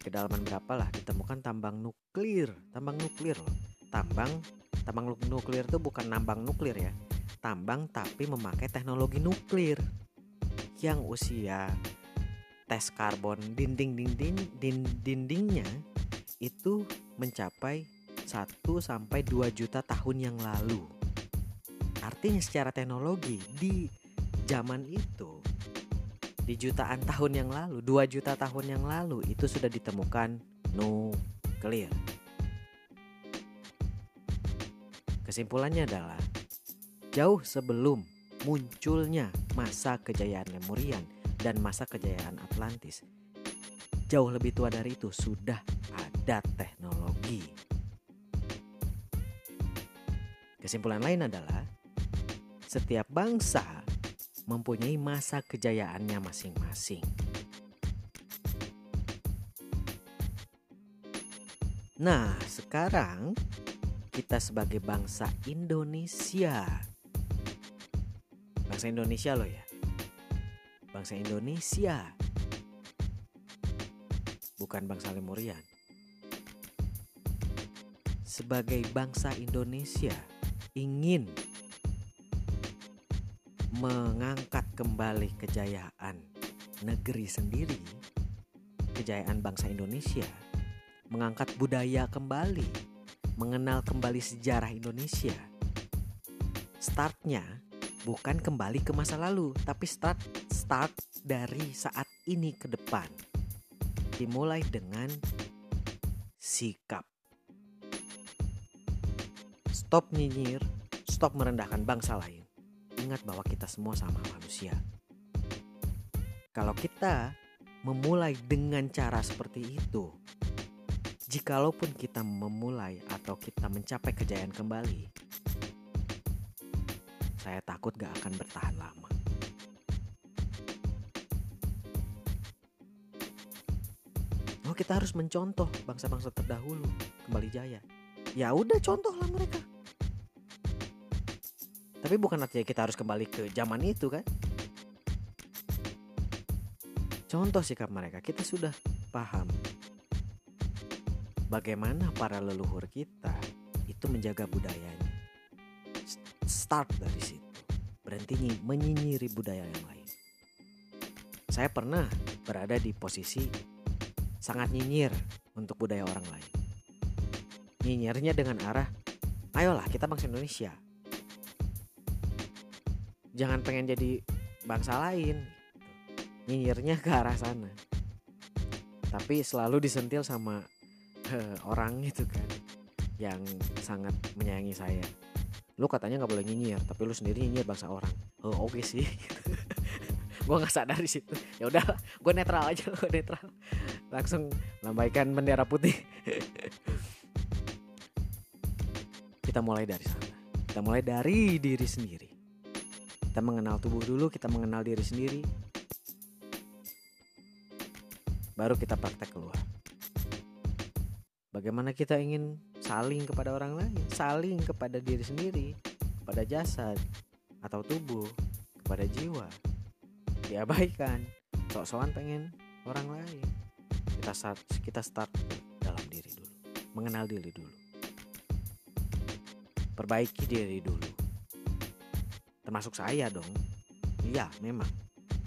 Kedalaman 0.00 0.48
berapa 0.48 0.72
lah 0.80 0.88
ditemukan 0.96 1.44
tambang 1.44 1.76
nuklir, 1.84 2.56
tambang 2.72 2.96
nuklir 2.96 3.36
loh. 3.36 3.56
Tambang 3.92 4.32
tambang 4.88 5.12
nuklir 5.28 5.68
itu 5.68 5.76
bukan 5.76 6.08
nambang 6.08 6.40
nuklir 6.40 6.88
ya. 6.88 6.92
Tambang 7.44 7.92
tapi 7.92 8.24
memakai 8.24 8.72
teknologi 8.72 9.20
nuklir 9.20 10.05
yang 10.84 11.00
usia 11.04 11.72
tes 12.66 12.90
karbon 12.92 13.38
dinding-dinding 13.54 14.36
dindingnya 15.00 15.66
itu 16.42 16.84
mencapai 17.16 17.86
1 18.26 18.50
sampai 18.82 19.22
2 19.22 19.48
juta 19.54 19.80
tahun 19.80 20.16
yang 20.32 20.36
lalu. 20.36 20.82
Artinya 22.02 22.42
secara 22.42 22.74
teknologi 22.74 23.38
di 23.56 23.86
zaman 24.44 24.82
itu 24.90 25.38
di 26.46 26.54
jutaan 26.54 27.02
tahun 27.02 27.32
yang 27.46 27.50
lalu, 27.50 27.82
2 27.82 28.06
juta 28.06 28.34
tahun 28.34 28.78
yang 28.78 28.84
lalu 28.86 29.22
itu 29.30 29.46
sudah 29.46 29.70
ditemukan 29.70 30.38
nuklir. 30.74 31.90
Kesimpulannya 35.26 35.90
adalah 35.90 36.18
jauh 37.10 37.42
sebelum 37.42 38.15
munculnya 38.46 39.26
masa 39.58 39.98
kejayaan 39.98 40.46
Lemurian 40.54 41.02
dan 41.42 41.58
masa 41.58 41.82
kejayaan 41.82 42.38
Atlantis. 42.38 43.02
Jauh 44.06 44.30
lebih 44.30 44.54
tua 44.54 44.70
dari 44.70 44.94
itu 44.94 45.10
sudah 45.10 45.58
ada 45.90 46.38
teknologi. 46.54 47.42
Kesimpulan 50.62 51.02
lain 51.02 51.26
adalah 51.26 51.66
setiap 52.62 53.10
bangsa 53.10 53.66
mempunyai 54.46 54.94
masa 54.94 55.42
kejayaannya 55.42 56.22
masing-masing. 56.22 57.02
Nah, 61.98 62.38
sekarang 62.46 63.34
kita 64.14 64.38
sebagai 64.38 64.78
bangsa 64.78 65.26
Indonesia 65.50 66.62
Bangsa 68.76 68.92
Indonesia 68.92 69.32
loh 69.32 69.48
ya. 69.48 69.64
Bangsa 70.92 71.16
Indonesia. 71.16 71.96
Bukan 74.60 74.84
bangsa 74.84 75.16
Lemurian. 75.16 75.64
Sebagai 78.20 78.84
bangsa 78.92 79.32
Indonesia 79.40 80.12
ingin 80.76 81.24
mengangkat 83.80 84.68
kembali 84.76 85.32
kejayaan 85.40 86.20
negeri 86.84 87.24
sendiri, 87.24 87.80
kejayaan 88.92 89.40
bangsa 89.40 89.72
Indonesia, 89.72 90.28
mengangkat 91.08 91.48
budaya 91.56 92.12
kembali, 92.12 92.68
mengenal 93.40 93.80
kembali 93.80 94.20
sejarah 94.20 94.68
Indonesia. 94.68 95.32
Startnya 96.76 97.64
bukan 98.06 98.38
kembali 98.38 98.86
ke 98.86 98.94
masa 98.94 99.18
lalu, 99.18 99.50
tapi 99.66 99.82
start 99.82 100.22
start 100.46 100.94
dari 101.26 101.74
saat 101.74 102.06
ini 102.30 102.54
ke 102.54 102.70
depan. 102.70 103.10
Dimulai 104.14 104.62
dengan 104.62 105.10
sikap. 106.38 107.02
Stop 109.74 110.14
nyinyir, 110.14 110.62
stop 111.10 111.34
merendahkan 111.34 111.82
bangsa 111.82 112.14
lain. 112.14 112.46
Ingat 113.02 113.26
bahwa 113.26 113.42
kita 113.42 113.66
semua 113.66 113.98
sama 113.98 114.22
manusia. 114.38 114.72
Kalau 116.54 116.72
kita 116.78 117.34
memulai 117.82 118.38
dengan 118.46 118.86
cara 118.88 119.18
seperti 119.20 119.76
itu, 119.76 120.14
jikalaupun 121.26 121.92
kita 121.98 122.22
memulai 122.22 123.02
atau 123.10 123.34
kita 123.36 123.66
mencapai 123.66 124.14
kejayaan 124.16 124.54
kembali, 124.54 125.26
saya 127.46 127.62
takut 127.62 127.94
gak 127.94 128.10
akan 128.10 128.34
bertahan 128.42 128.74
lama. 128.74 129.06
Oh 134.66 134.74
kita 134.74 134.98
harus 134.98 135.14
mencontoh 135.14 135.70
bangsa-bangsa 135.86 136.34
terdahulu 136.34 136.82
kembali 137.30 137.46
jaya. 137.54 137.78
Ya 138.34 138.50
udah 138.50 138.82
contohlah 138.82 139.30
mereka. 139.30 139.62
Tapi 142.02 142.18
bukan 142.18 142.42
artinya 142.42 142.66
kita 142.66 142.82
harus 142.82 142.98
kembali 142.98 143.30
ke 143.30 143.46
zaman 143.54 143.78
itu 143.86 144.10
kan? 144.10 144.26
Contoh 147.30 147.62
sikap 147.62 147.94
mereka 147.94 148.18
kita 148.18 148.42
sudah 148.42 148.74
paham 149.14 149.46
bagaimana 151.46 152.10
para 152.10 152.42
leluhur 152.42 152.90
kita 152.90 153.30
itu 153.86 154.10
menjaga 154.10 154.50
budayanya 154.50 155.05
start 156.66 156.98
dari 156.98 157.22
situ. 157.22 157.46
Berhenti 158.02 158.58
menyinyiri 158.66 159.30
budaya 159.30 159.62
yang 159.62 159.84
lain. 159.86 160.06
Saya 161.46 161.70
pernah 161.70 162.10
berada 162.42 162.74
di 162.74 162.90
posisi 162.90 163.46
sangat 164.42 164.74
nyinyir 164.74 165.14
untuk 165.54 165.78
budaya 165.78 166.02
orang 166.02 166.26
lain. 166.26 166.50
Nyinyirnya 167.86 168.34
dengan 168.34 168.58
arah, 168.66 168.90
ayolah 169.54 169.86
kita 169.86 170.10
bangsa 170.10 170.26
Indonesia. 170.26 170.74
Jangan 173.30 173.62
pengen 173.62 173.94
jadi 173.94 174.18
bangsa 174.66 174.98
lain. 175.06 175.46
Nyinyirnya 176.50 176.98
ke 176.98 177.10
arah 177.14 177.38
sana. 177.38 177.70
Tapi 179.06 179.46
selalu 179.46 179.86
disentil 179.86 180.26
sama 180.26 180.66
uh, 181.30 181.56
orang 181.70 182.02
itu 182.02 182.26
kan 182.26 182.46
yang 183.22 183.38
sangat 183.78 184.12
menyayangi 184.34 184.74
saya 184.74 185.06
lu 185.76 185.84
katanya 185.92 186.24
nggak 186.24 186.32
boleh 186.32 186.44
nyinyir 186.44 186.80
tapi 186.88 187.04
lu 187.04 187.12
sendiri 187.12 187.44
nyinyir 187.44 187.68
bangsa 187.68 187.92
orang. 187.92 188.12
Oh 188.40 188.64
oke 188.64 188.80
okay 188.80 188.84
sih. 188.84 189.04
Gue 190.46 190.62
nggak 190.62 190.72
sadar 190.72 190.96
di 190.96 191.10
situ. 191.10 191.34
Ya 191.58 191.66
udah 191.66 191.82
gue 191.96 192.32
netral 192.32 192.70
aja 192.70 192.86
gue 193.02 193.10
netral. 193.10 193.50
Langsung 194.14 194.46
lambaikan 194.78 195.34
bendera 195.34 195.66
putih. 195.66 195.92
Kita 199.46 199.58
mulai 199.58 199.82
dari 199.82 200.06
sana. 200.06 200.30
Kita 200.70 200.80
mulai 200.86 201.02
dari 201.02 201.58
diri 201.58 201.86
sendiri. 201.88 202.28
Kita 203.26 203.42
mengenal 203.42 203.80
tubuh 203.80 204.00
dulu, 204.00 204.32
kita 204.32 204.48
mengenal 204.48 204.84
diri 204.84 205.04
sendiri. 205.04 205.40
Baru 208.56 208.76
kita 208.76 208.96
praktek 208.96 209.32
keluar. 209.32 209.56
Bagaimana 211.52 211.96
kita 211.96 212.20
ingin 212.20 212.60
saling 212.86 213.26
kepada 213.26 213.50
orang 213.50 213.74
lain, 213.74 213.98
saling 214.14 214.62
kepada 214.62 215.02
diri 215.02 215.26
sendiri, 215.26 215.68
kepada 216.22 216.46
jasad 216.46 216.94
atau 217.60 217.82
tubuh, 217.82 218.26
kepada 218.86 219.04
jiwa. 219.10 219.46
Diabaikan. 220.46 221.26
Sok-sokan 221.74 222.14
pengen 222.14 222.54
orang 222.86 223.20
lain. 223.20 223.42
Kita 224.22 224.30
start, 224.30 224.62
kita 224.86 225.02
start 225.02 225.28
dalam 225.82 226.06
diri 226.06 226.30
dulu. 226.30 226.54
Mengenal 226.94 227.26
diri 227.26 227.50
dulu. 227.50 227.74
Perbaiki 229.98 230.46
diri 230.46 230.78
dulu 230.78 231.26
termasuk 232.66 232.98
saya 232.98 233.30
dong 233.30 233.46
iya 234.26 234.50
memang 234.58 234.90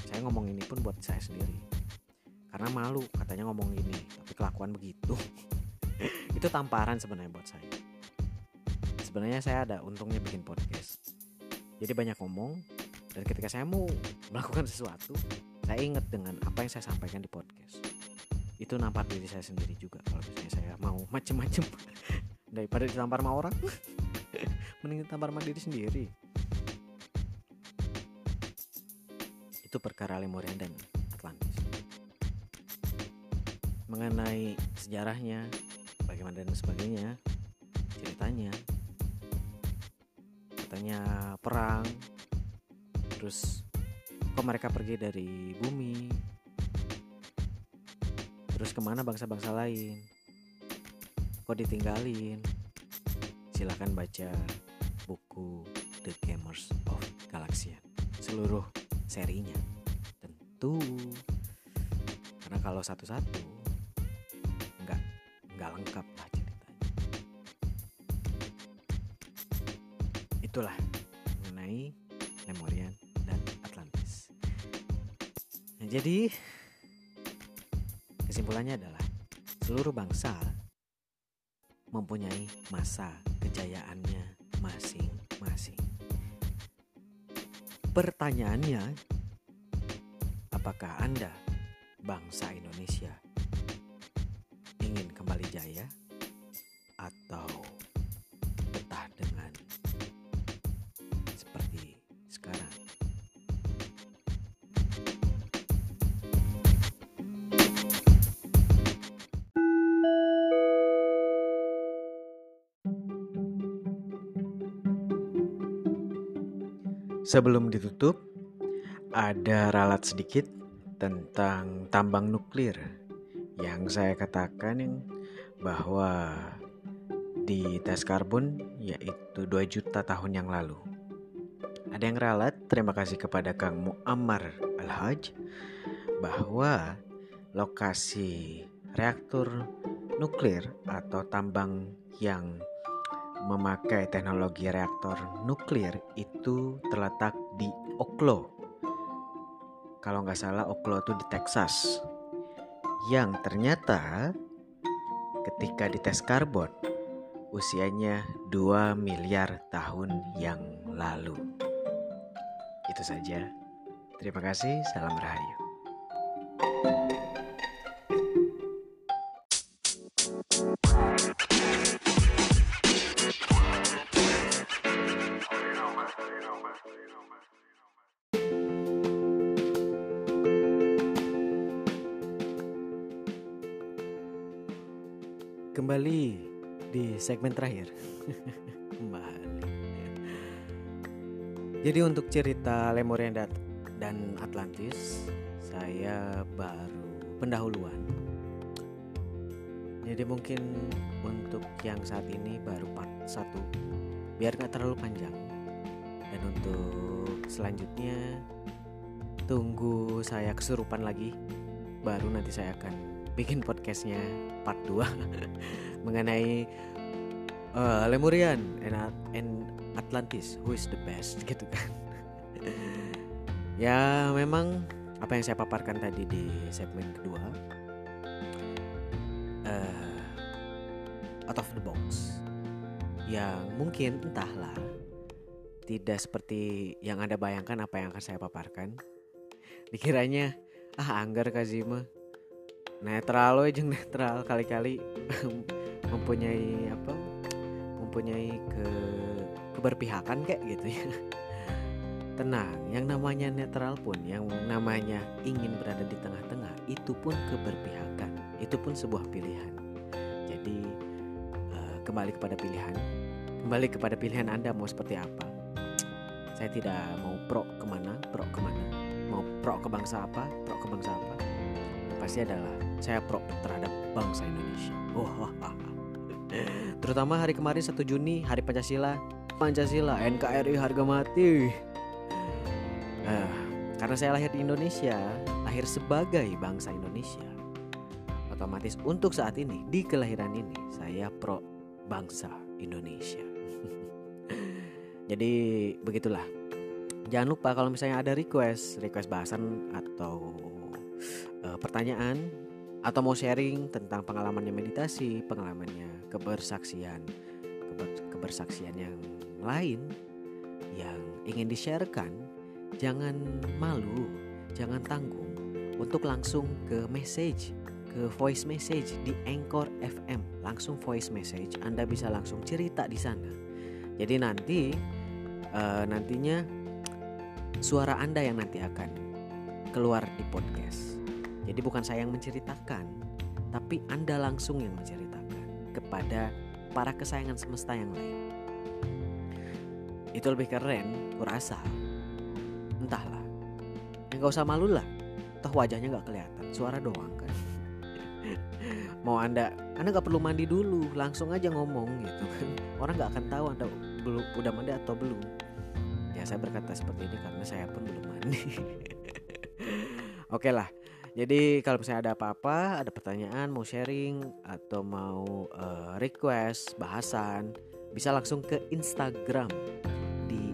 saya 0.08 0.24
ngomong 0.24 0.48
ini 0.56 0.64
pun 0.64 0.80
buat 0.80 0.96
saya 1.04 1.20
sendiri 1.20 1.52
karena 2.48 2.72
malu 2.72 3.04
katanya 3.12 3.52
ngomong 3.52 3.76
ini 3.76 4.00
tapi 4.24 4.32
kelakuan 4.40 4.72
begitu 4.72 5.20
itu 6.40 6.48
tamparan 6.48 6.96
sebenarnya 6.96 7.36
buat 7.36 7.44
saya. 7.44 7.68
Sebenarnya 9.04 9.44
saya 9.44 9.68
ada 9.68 9.84
untungnya 9.84 10.24
bikin 10.24 10.40
podcast. 10.40 11.12
Jadi 11.84 11.92
banyak 11.92 12.16
ngomong 12.16 12.56
dan 13.12 13.28
ketika 13.28 13.52
saya 13.52 13.68
mau 13.68 13.84
melakukan 14.32 14.64
sesuatu 14.64 15.12
saya 15.68 15.84
ingat 15.84 16.08
dengan 16.08 16.40
apa 16.48 16.64
yang 16.64 16.72
saya 16.72 16.88
sampaikan 16.88 17.20
di 17.20 17.28
podcast. 17.28 17.84
Itu 18.56 18.80
nampar 18.80 19.04
diri 19.12 19.28
saya 19.28 19.44
sendiri 19.44 19.76
juga 19.76 20.00
kalau 20.08 20.24
misalnya 20.24 20.52
saya 20.56 20.74
mau 20.80 21.04
macem-macem. 21.16 21.68
Daripada 22.48 22.88
ditampar 22.88 23.20
sama 23.20 23.36
orang 23.36 23.56
mending 24.82 25.04
ditampar 25.04 25.36
sama 25.36 25.44
diri 25.44 25.60
sendiri. 25.60 26.06
Itu 29.68 29.78
perkara 29.84 30.16
Lemurian 30.24 30.56
dan 30.56 30.72
Atlantis. 31.12 31.52
Mengenai 33.92 34.56
sejarahnya, 34.80 35.46
bagaimana 36.20 36.44
dan 36.44 36.52
sebagainya, 36.52 37.10
ceritanya, 37.96 38.52
katanya 40.52 41.00
perang, 41.40 41.88
terus 43.16 43.64
kok 44.36 44.44
mereka 44.44 44.68
pergi 44.68 45.00
dari 45.00 45.56
bumi, 45.56 46.12
terus 48.52 48.76
ke 48.76 48.84
mana 48.84 49.00
bangsa-bangsa 49.00 49.56
lain, 49.56 49.96
kok 51.48 51.56
ditinggalin, 51.56 52.44
silahkan 53.56 53.88
baca 53.96 54.28
buku 55.08 55.64
The 56.04 56.12
Gamers 56.20 56.68
of 56.92 57.00
Galaxian 57.32 57.80
seluruh 58.20 58.68
serinya. 59.08 59.56
Tentu. 60.20 60.84
Karena 62.44 62.60
kalau 62.60 62.84
satu-satu 62.84 63.59
nggak 65.60 65.76
lengkap 65.76 66.08
lah 66.16 66.28
ceritanya. 66.32 66.80
Itulah 70.40 70.78
mengenai 71.44 71.92
Lemurian 72.48 72.96
dan 73.28 73.36
Atlantis. 73.68 74.32
Nah, 75.84 75.88
jadi 75.92 76.32
kesimpulannya 78.24 78.80
adalah 78.80 79.04
seluruh 79.68 79.92
bangsa 79.92 80.32
mempunyai 81.92 82.48
masa 82.72 83.12
kejayaannya 83.44 84.40
masing-masing. 84.64 85.76
Pertanyaannya, 87.92 88.96
apakah 90.56 91.04
Anda, 91.04 91.36
bangsa 92.00 92.56
Indonesia, 92.56 93.12
jaya 95.50 95.86
atau 97.02 97.50
betah 98.70 99.10
dengan 99.18 99.52
seperti 101.34 101.98
sekarang? 102.30 102.76
Sebelum 117.26 117.70
ditutup, 117.70 118.22
ada 119.14 119.70
ralat 119.70 120.02
sedikit 120.06 120.46
tentang 121.02 121.90
tambang 121.94 122.30
nuklir 122.30 122.74
yang 123.62 123.86
saya 123.86 124.18
katakan 124.18 124.82
bahwa 125.60 126.36
di 127.44 127.80
tes 127.84 128.08
karbon 128.08 128.60
yaitu 128.80 129.44
2 129.44 129.68
juta 129.68 130.04
tahun 130.04 130.44
yang 130.44 130.48
lalu. 130.48 130.80
Ada 131.90 132.04
yang 132.06 132.20
ralat, 132.22 132.56
terima 132.72 132.96
kasih 132.96 133.18
kepada 133.18 133.58
Kang 133.58 133.82
Muammar 133.82 134.56
Al-Haj 134.80 135.34
bahwa 136.22 136.96
lokasi 137.58 138.64
reaktor 138.94 139.66
nuklir 140.22 140.70
atau 140.86 141.26
tambang 141.26 141.92
yang 142.22 142.60
memakai 143.48 144.06
teknologi 144.12 144.68
reaktor 144.68 145.16
nuklir 145.48 145.96
itu 146.20 146.78
terletak 146.92 147.34
di 147.56 147.72
Oklo. 147.98 148.52
Kalau 150.04 150.24
nggak 150.24 150.40
salah 150.40 150.68
Oklo 150.68 151.00
itu 151.00 151.16
di 151.16 151.26
Texas. 151.32 152.04
Yang 153.08 153.40
ternyata 153.48 154.36
ketika 155.46 155.88
dites 155.88 156.20
karbon 156.24 156.72
usianya 157.50 158.24
2 158.54 158.94
miliar 159.00 159.62
tahun 159.74 160.22
yang 160.38 160.62
lalu. 160.90 161.38
Itu 162.90 163.02
saja. 163.06 163.50
Terima 164.20 164.42
kasih, 164.44 164.84
salam 164.94 165.16
rahayu. 165.16 165.56
Kembali 166.70 167.19
segmen 187.30 187.54
terakhir. 187.54 187.94
Kembali. 188.98 189.62
Jadi 191.86 192.00
untuk 192.02 192.26
cerita 192.34 192.90
Lemuria 192.90 193.46
dan 194.02 194.34
Atlantis, 194.42 195.30
saya 195.62 196.42
baru 196.58 197.38
pendahuluan. 197.38 198.02
Jadi 200.10 200.26
mungkin 200.26 200.58
untuk 201.22 201.62
yang 201.86 202.02
saat 202.02 202.26
ini 202.34 202.58
baru 202.66 202.90
part 202.98 203.14
satu, 203.30 203.62
biar 204.42 204.58
nggak 204.58 204.74
terlalu 204.74 204.98
panjang. 204.98 205.36
Dan 206.34 206.42
untuk 206.50 207.46
selanjutnya 207.46 208.42
tunggu 209.46 210.26
saya 210.26 210.50
kesurupan 210.58 211.06
lagi, 211.06 211.38
baru 212.02 212.26
nanti 212.34 212.50
saya 212.50 212.74
akan 212.82 213.20
bikin 213.38 213.62
podcastnya 213.64 214.20
part 214.68 214.82
2 214.84 215.00
mengenai 216.06 216.68
uh, 217.80 218.04
Lemurian 218.12 218.60
and, 218.84 218.96
and 219.32 219.64
Atlantis 219.96 220.60
who 220.68 220.76
is 220.76 220.92
the 220.92 221.00
best 221.08 221.40
gitu 221.50 221.64
kan. 221.72 221.90
Ya 223.80 224.28
memang 224.36 224.84
apa 225.24 225.40
yang 225.40 225.44
saya 225.48 225.56
paparkan 225.56 226.04
tadi 226.04 226.28
di 226.28 226.52
segmen 226.68 227.16
kedua 227.16 227.40
uh, 229.64 230.20
out 231.48 231.56
of 231.56 231.70
the 231.72 231.80
box. 231.80 232.36
Yang 233.32 233.62
mungkin 233.80 234.20
entahlah 234.20 234.76
tidak 235.88 236.20
seperti 236.20 236.94
yang 237.00 237.24
anda 237.24 237.40
bayangkan 237.40 237.80
apa 237.88 238.04
yang 238.04 238.12
akan 238.12 238.20
saya 238.20 238.36
paparkan. 238.36 239.00
Dikiranya 239.96 240.60
ah 241.00 241.24
anggar 241.24 241.48
Kazima. 241.56 242.04
Netral 243.00 243.64
aja 243.64 243.80
netral 243.80 244.44
kali-kali 244.44 245.00
mempunyai 246.12 246.92
apa 246.92 247.29
mempunyai 248.20 248.52
ke 248.68 248.88
keberpihakan 249.80 250.44
kayak 250.44 250.60
gitu 250.68 250.92
ya. 250.92 251.08
Tenang 252.44 252.76
yang 252.92 253.08
namanya 253.08 253.48
netral 253.48 253.96
pun 253.96 254.20
yang 254.28 254.44
namanya 254.68 255.24
ingin 255.48 255.72
berada 255.80 256.04
di 256.04 256.20
tengah-tengah 256.20 256.72
itu 256.92 257.16
pun 257.16 257.32
keberpihakan. 257.48 258.60
Itu 258.60 258.76
pun 258.76 258.92
sebuah 258.92 259.24
pilihan. 259.32 259.72
Jadi 260.52 260.84
uh, 261.72 261.96
kembali 262.04 262.36
kepada 262.36 262.60
pilihan 262.60 262.92
kembali 263.64 263.88
kepada 263.88 264.16
pilihan 264.20 264.52
anda 264.52 264.76
mau 264.76 264.88
seperti 264.88 265.16
apa? 265.16 265.48
Saya 266.60 266.68
tidak 266.76 267.00
mau 267.24 267.40
pro 267.48 267.64
ke 267.80 267.88
mana, 267.88 268.20
pro 268.36 268.44
ke 268.52 268.60
mana, 268.60 268.84
mau 269.32 269.48
pro 269.64 269.80
ke 269.80 269.88
bangsa 269.88 270.28
apa, 270.28 270.44
pro 270.68 270.76
ke 270.76 270.92
bangsa 270.92 271.16
apa. 271.16 271.36
Pasti 272.20 272.44
adalah 272.44 272.76
saya 273.00 273.24
pro 273.24 273.40
terhadap 273.64 273.92
bangsa 274.12 274.44
Indonesia. 274.44 274.96
Oh, 275.16 275.24
terutama 277.00 277.38
hari 277.38 277.54
kemarin 277.54 277.82
1 277.82 277.94
Juni 278.06 278.42
Hari 278.42 278.62
Pancasila, 278.66 279.18
Pancasila 279.62 280.18
NKRI 280.18 280.74
harga 280.78 281.04
mati. 281.06 281.70
Uh, 283.26 283.54
karena 284.00 284.16
saya 284.16 284.32
lahir 284.34 284.50
di 284.50 284.64
Indonesia, 284.64 285.20
lahir 285.68 285.86
sebagai 285.86 286.48
bangsa 286.58 286.90
Indonesia. 286.90 287.46
Otomatis 288.50 288.98
untuk 289.06 289.36
saat 289.36 289.60
ini 289.60 289.86
di 289.92 290.02
kelahiran 290.02 290.56
ini 290.56 290.76
saya 290.90 291.30
pro 291.30 291.62
bangsa 292.10 292.50
Indonesia. 292.82 293.44
Jadi 295.30 295.52
begitulah. 296.02 296.44
Jangan 297.30 297.48
lupa 297.54 297.78
kalau 297.78 297.94
misalnya 297.94 298.26
ada 298.26 298.34
request, 298.34 298.98
request 299.06 299.30
bahasan 299.30 299.94
atau 299.94 300.58
uh, 301.62 301.78
pertanyaan 301.78 302.50
atau 303.00 303.24
mau 303.24 303.36
sharing 303.36 303.88
tentang 303.88 304.24
pengalamannya 304.28 304.76
meditasi, 304.76 305.40
pengalamannya 305.48 306.28
kebersaksian, 306.28 307.24
keber, 307.96 308.08
kebersaksian 308.36 308.96
yang 308.96 309.16
lain 309.64 310.04
yang 310.96 311.20
ingin 311.48 311.72
di-sharekan, 311.72 312.32
jangan 313.00 313.36
malu, 313.80 314.28
jangan 314.76 315.00
tanggung 315.08 315.48
untuk 316.00 316.28
langsung 316.28 316.68
ke 316.88 317.08
message, 317.08 317.72
ke 318.12 318.28
voice 318.36 318.68
message 318.68 319.16
di 319.24 319.32
Anchor 319.48 319.88
FM, 320.04 320.42
langsung 320.64 321.00
voice 321.00 321.32
message. 321.32 321.80
Anda 321.84 322.04
bisa 322.04 322.28
langsung 322.28 322.64
cerita 322.68 323.08
di 323.08 323.20
sana. 323.20 323.52
Jadi 324.20 324.36
nanti 324.36 324.92
uh, 325.72 326.04
nantinya 326.04 326.64
suara 327.80 328.20
Anda 328.20 328.44
yang 328.44 328.60
nanti 328.60 328.84
akan 328.84 329.10
keluar 329.96 330.24
di 330.36 330.44
podcast. 330.52 331.20
Jadi 331.70 331.80
bukan 331.86 332.02
saya 332.02 332.26
yang 332.26 332.34
menceritakan, 332.34 333.06
tapi 333.70 334.02
Anda 334.10 334.42
langsung 334.42 334.82
yang 334.82 334.98
menceritakan 334.98 335.94
kepada 335.94 336.50
para 336.98 337.14
kesayangan 337.14 337.62
semesta 337.62 337.94
yang 337.94 338.10
lain. 338.10 338.50
Itu 340.34 340.50
lebih 340.50 340.74
keren, 340.74 341.38
kurasa. 341.38 341.78
Entahlah. 342.98 343.46
Ya 344.34 344.42
gak 344.42 344.50
usah 344.50 344.66
malu 344.66 344.90
lah. 344.90 345.06
Toh 345.62 345.70
wajahnya 345.70 346.18
gak 346.18 346.26
kelihatan, 346.26 346.66
suara 346.74 346.98
doang 346.98 347.34
kan. 347.38 347.54
Mau 349.26 349.38
anda, 349.38 349.70
anda 349.94 350.10
gak 350.10 350.26
perlu 350.26 350.42
mandi 350.42 350.66
dulu, 350.66 351.14
langsung 351.14 351.54
aja 351.54 351.70
ngomong 351.70 352.10
gitu 352.26 352.46
kan. 352.50 352.68
Orang 352.98 353.14
gak 353.14 353.30
akan 353.38 353.46
tahu 353.46 353.66
anda 353.70 353.86
belum 354.26 354.44
udah 354.58 354.72
mandi 354.74 354.92
atau 354.98 355.14
belum 355.14 355.40
ya 356.40 356.44
saya 356.48 356.60
berkata 356.64 356.96
seperti 356.96 357.28
ini 357.28 357.38
karena 357.44 357.64
saya 357.68 357.86
pun 357.92 358.04
belum 358.08 358.24
mandi 358.24 358.64
oke 360.56 360.70
lah 360.72 360.88
jadi 361.38 361.82
kalau 361.86 362.00
misalnya 362.02 362.30
ada 362.30 362.34
apa-apa 362.38 363.02
ada 363.02 363.12
pertanyaan 363.14 363.70
mau 363.70 363.86
sharing 363.86 364.42
atau 364.66 365.04
mau 365.06 365.70
uh, 365.74 366.18
request 366.18 366.98
bahasan 366.98 367.74
bisa 368.14 368.34
langsung 368.34 368.66
ke 368.66 368.82
Instagram 368.90 369.70
di 370.50 370.74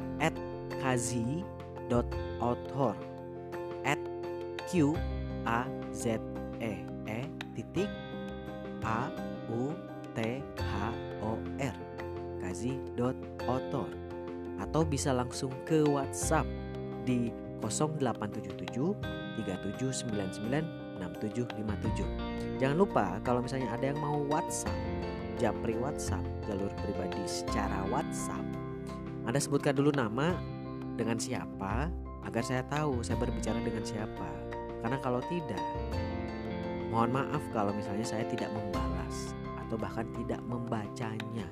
@kazi.author 0.80 1.46
at 3.84 4.00
q 4.72 4.96
a 5.44 5.68
z 5.92 6.20
e 6.64 6.74
e 7.06 7.20
titik 7.54 7.90
a 8.84 9.12
u 9.52 9.76
t 10.16 10.20
h 10.56 10.74
o 11.20 11.36
r 11.60 11.76
kazi.author 12.40 13.90
atau 14.56 14.88
bisa 14.88 15.12
langsung 15.12 15.52
ke 15.68 15.84
WhatsApp 15.84 16.48
di 17.04 17.30
0877 17.60 19.25
3799 19.40 21.00
6757. 21.00 22.60
Jangan 22.62 22.78
lupa 22.80 23.20
kalau 23.28 23.44
misalnya 23.44 23.68
ada 23.76 23.92
yang 23.92 24.00
mau 24.00 24.24
WhatsApp, 24.32 24.76
japri 25.40 25.76
WhatsApp, 25.76 26.24
jalur 26.48 26.72
pribadi 26.80 27.24
secara 27.28 27.84
WhatsApp. 27.92 28.46
Anda 29.28 29.40
sebutkan 29.42 29.76
dulu 29.76 29.92
nama 29.92 30.32
dengan 30.96 31.20
siapa 31.20 31.92
agar 32.24 32.44
saya 32.46 32.64
tahu 32.72 33.04
saya 33.04 33.20
berbicara 33.20 33.60
dengan 33.60 33.84
siapa. 33.84 34.30
Karena 34.80 35.02
kalau 35.02 35.20
tidak, 35.28 35.66
mohon 36.94 37.12
maaf 37.12 37.42
kalau 37.52 37.74
misalnya 37.74 38.06
saya 38.06 38.24
tidak 38.30 38.48
membalas 38.54 39.34
atau 39.66 39.76
bahkan 39.76 40.06
tidak 40.14 40.40
membacanya 40.46 41.50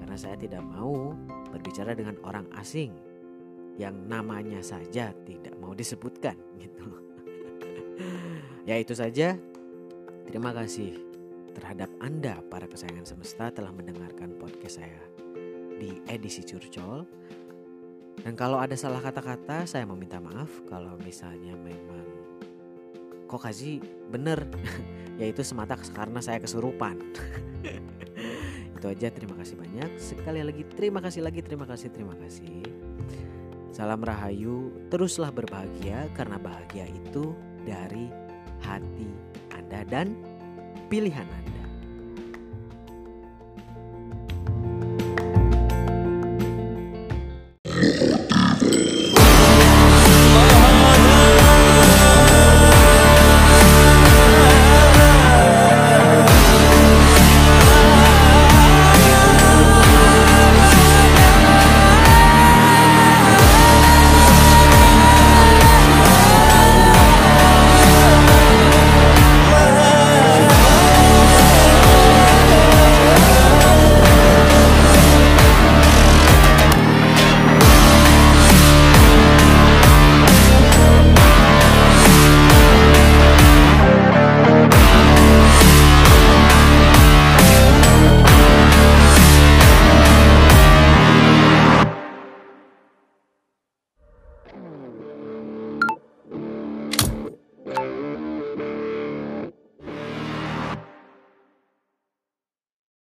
karena 0.00 0.16
saya 0.16 0.36
tidak 0.40 0.64
mau 0.64 1.12
berbicara 1.52 1.92
dengan 1.92 2.16
orang 2.24 2.48
asing 2.56 2.96
yang 3.78 3.94
namanya 4.10 4.58
saja 4.58 5.14
tidak 5.22 5.54
mau 5.62 5.70
disebutkan 5.72 6.34
gitu. 6.58 6.84
ya 8.68 8.74
itu 8.76 8.92
saja. 8.92 9.38
Terima 10.26 10.52
kasih 10.52 10.98
terhadap 11.56 11.88
Anda 12.02 12.42
para 12.52 12.68
kesayangan 12.68 13.06
semesta 13.06 13.48
telah 13.54 13.72
mendengarkan 13.72 14.36
podcast 14.36 14.82
saya 14.82 15.00
di 15.78 16.02
edisi 16.10 16.42
curcol. 16.42 17.06
Dan 18.18 18.34
kalau 18.34 18.58
ada 18.58 18.74
salah 18.74 18.98
kata-kata 18.98 19.62
saya 19.62 19.86
meminta 19.86 20.18
maaf 20.18 20.50
kalau 20.66 20.98
misalnya 21.06 21.54
memang 21.54 22.06
kok 23.30 23.46
kasih 23.46 23.78
bener 24.10 24.42
yaitu 25.22 25.46
semata 25.46 25.78
karena 25.94 26.18
saya 26.18 26.42
kesurupan. 26.42 26.98
Itu 28.74 28.86
aja 28.90 29.10
terima 29.14 29.38
kasih 29.38 29.54
banyak. 29.54 29.90
Sekali 30.02 30.42
lagi 30.42 30.66
terima 30.66 30.98
kasih 30.98 31.22
lagi 31.22 31.46
terima 31.46 31.66
kasih 31.66 31.88
terima 31.94 32.18
kasih. 32.18 32.62
Salam 33.68 34.00
rahayu, 34.00 34.72
teruslah 34.88 35.28
berbahagia 35.28 36.08
karena 36.16 36.40
bahagia 36.40 36.88
itu 36.88 37.36
dari 37.68 38.08
hati 38.64 39.10
Anda 39.52 39.84
dan 39.84 40.16
pilihan 40.88 41.28
Anda. 41.28 41.57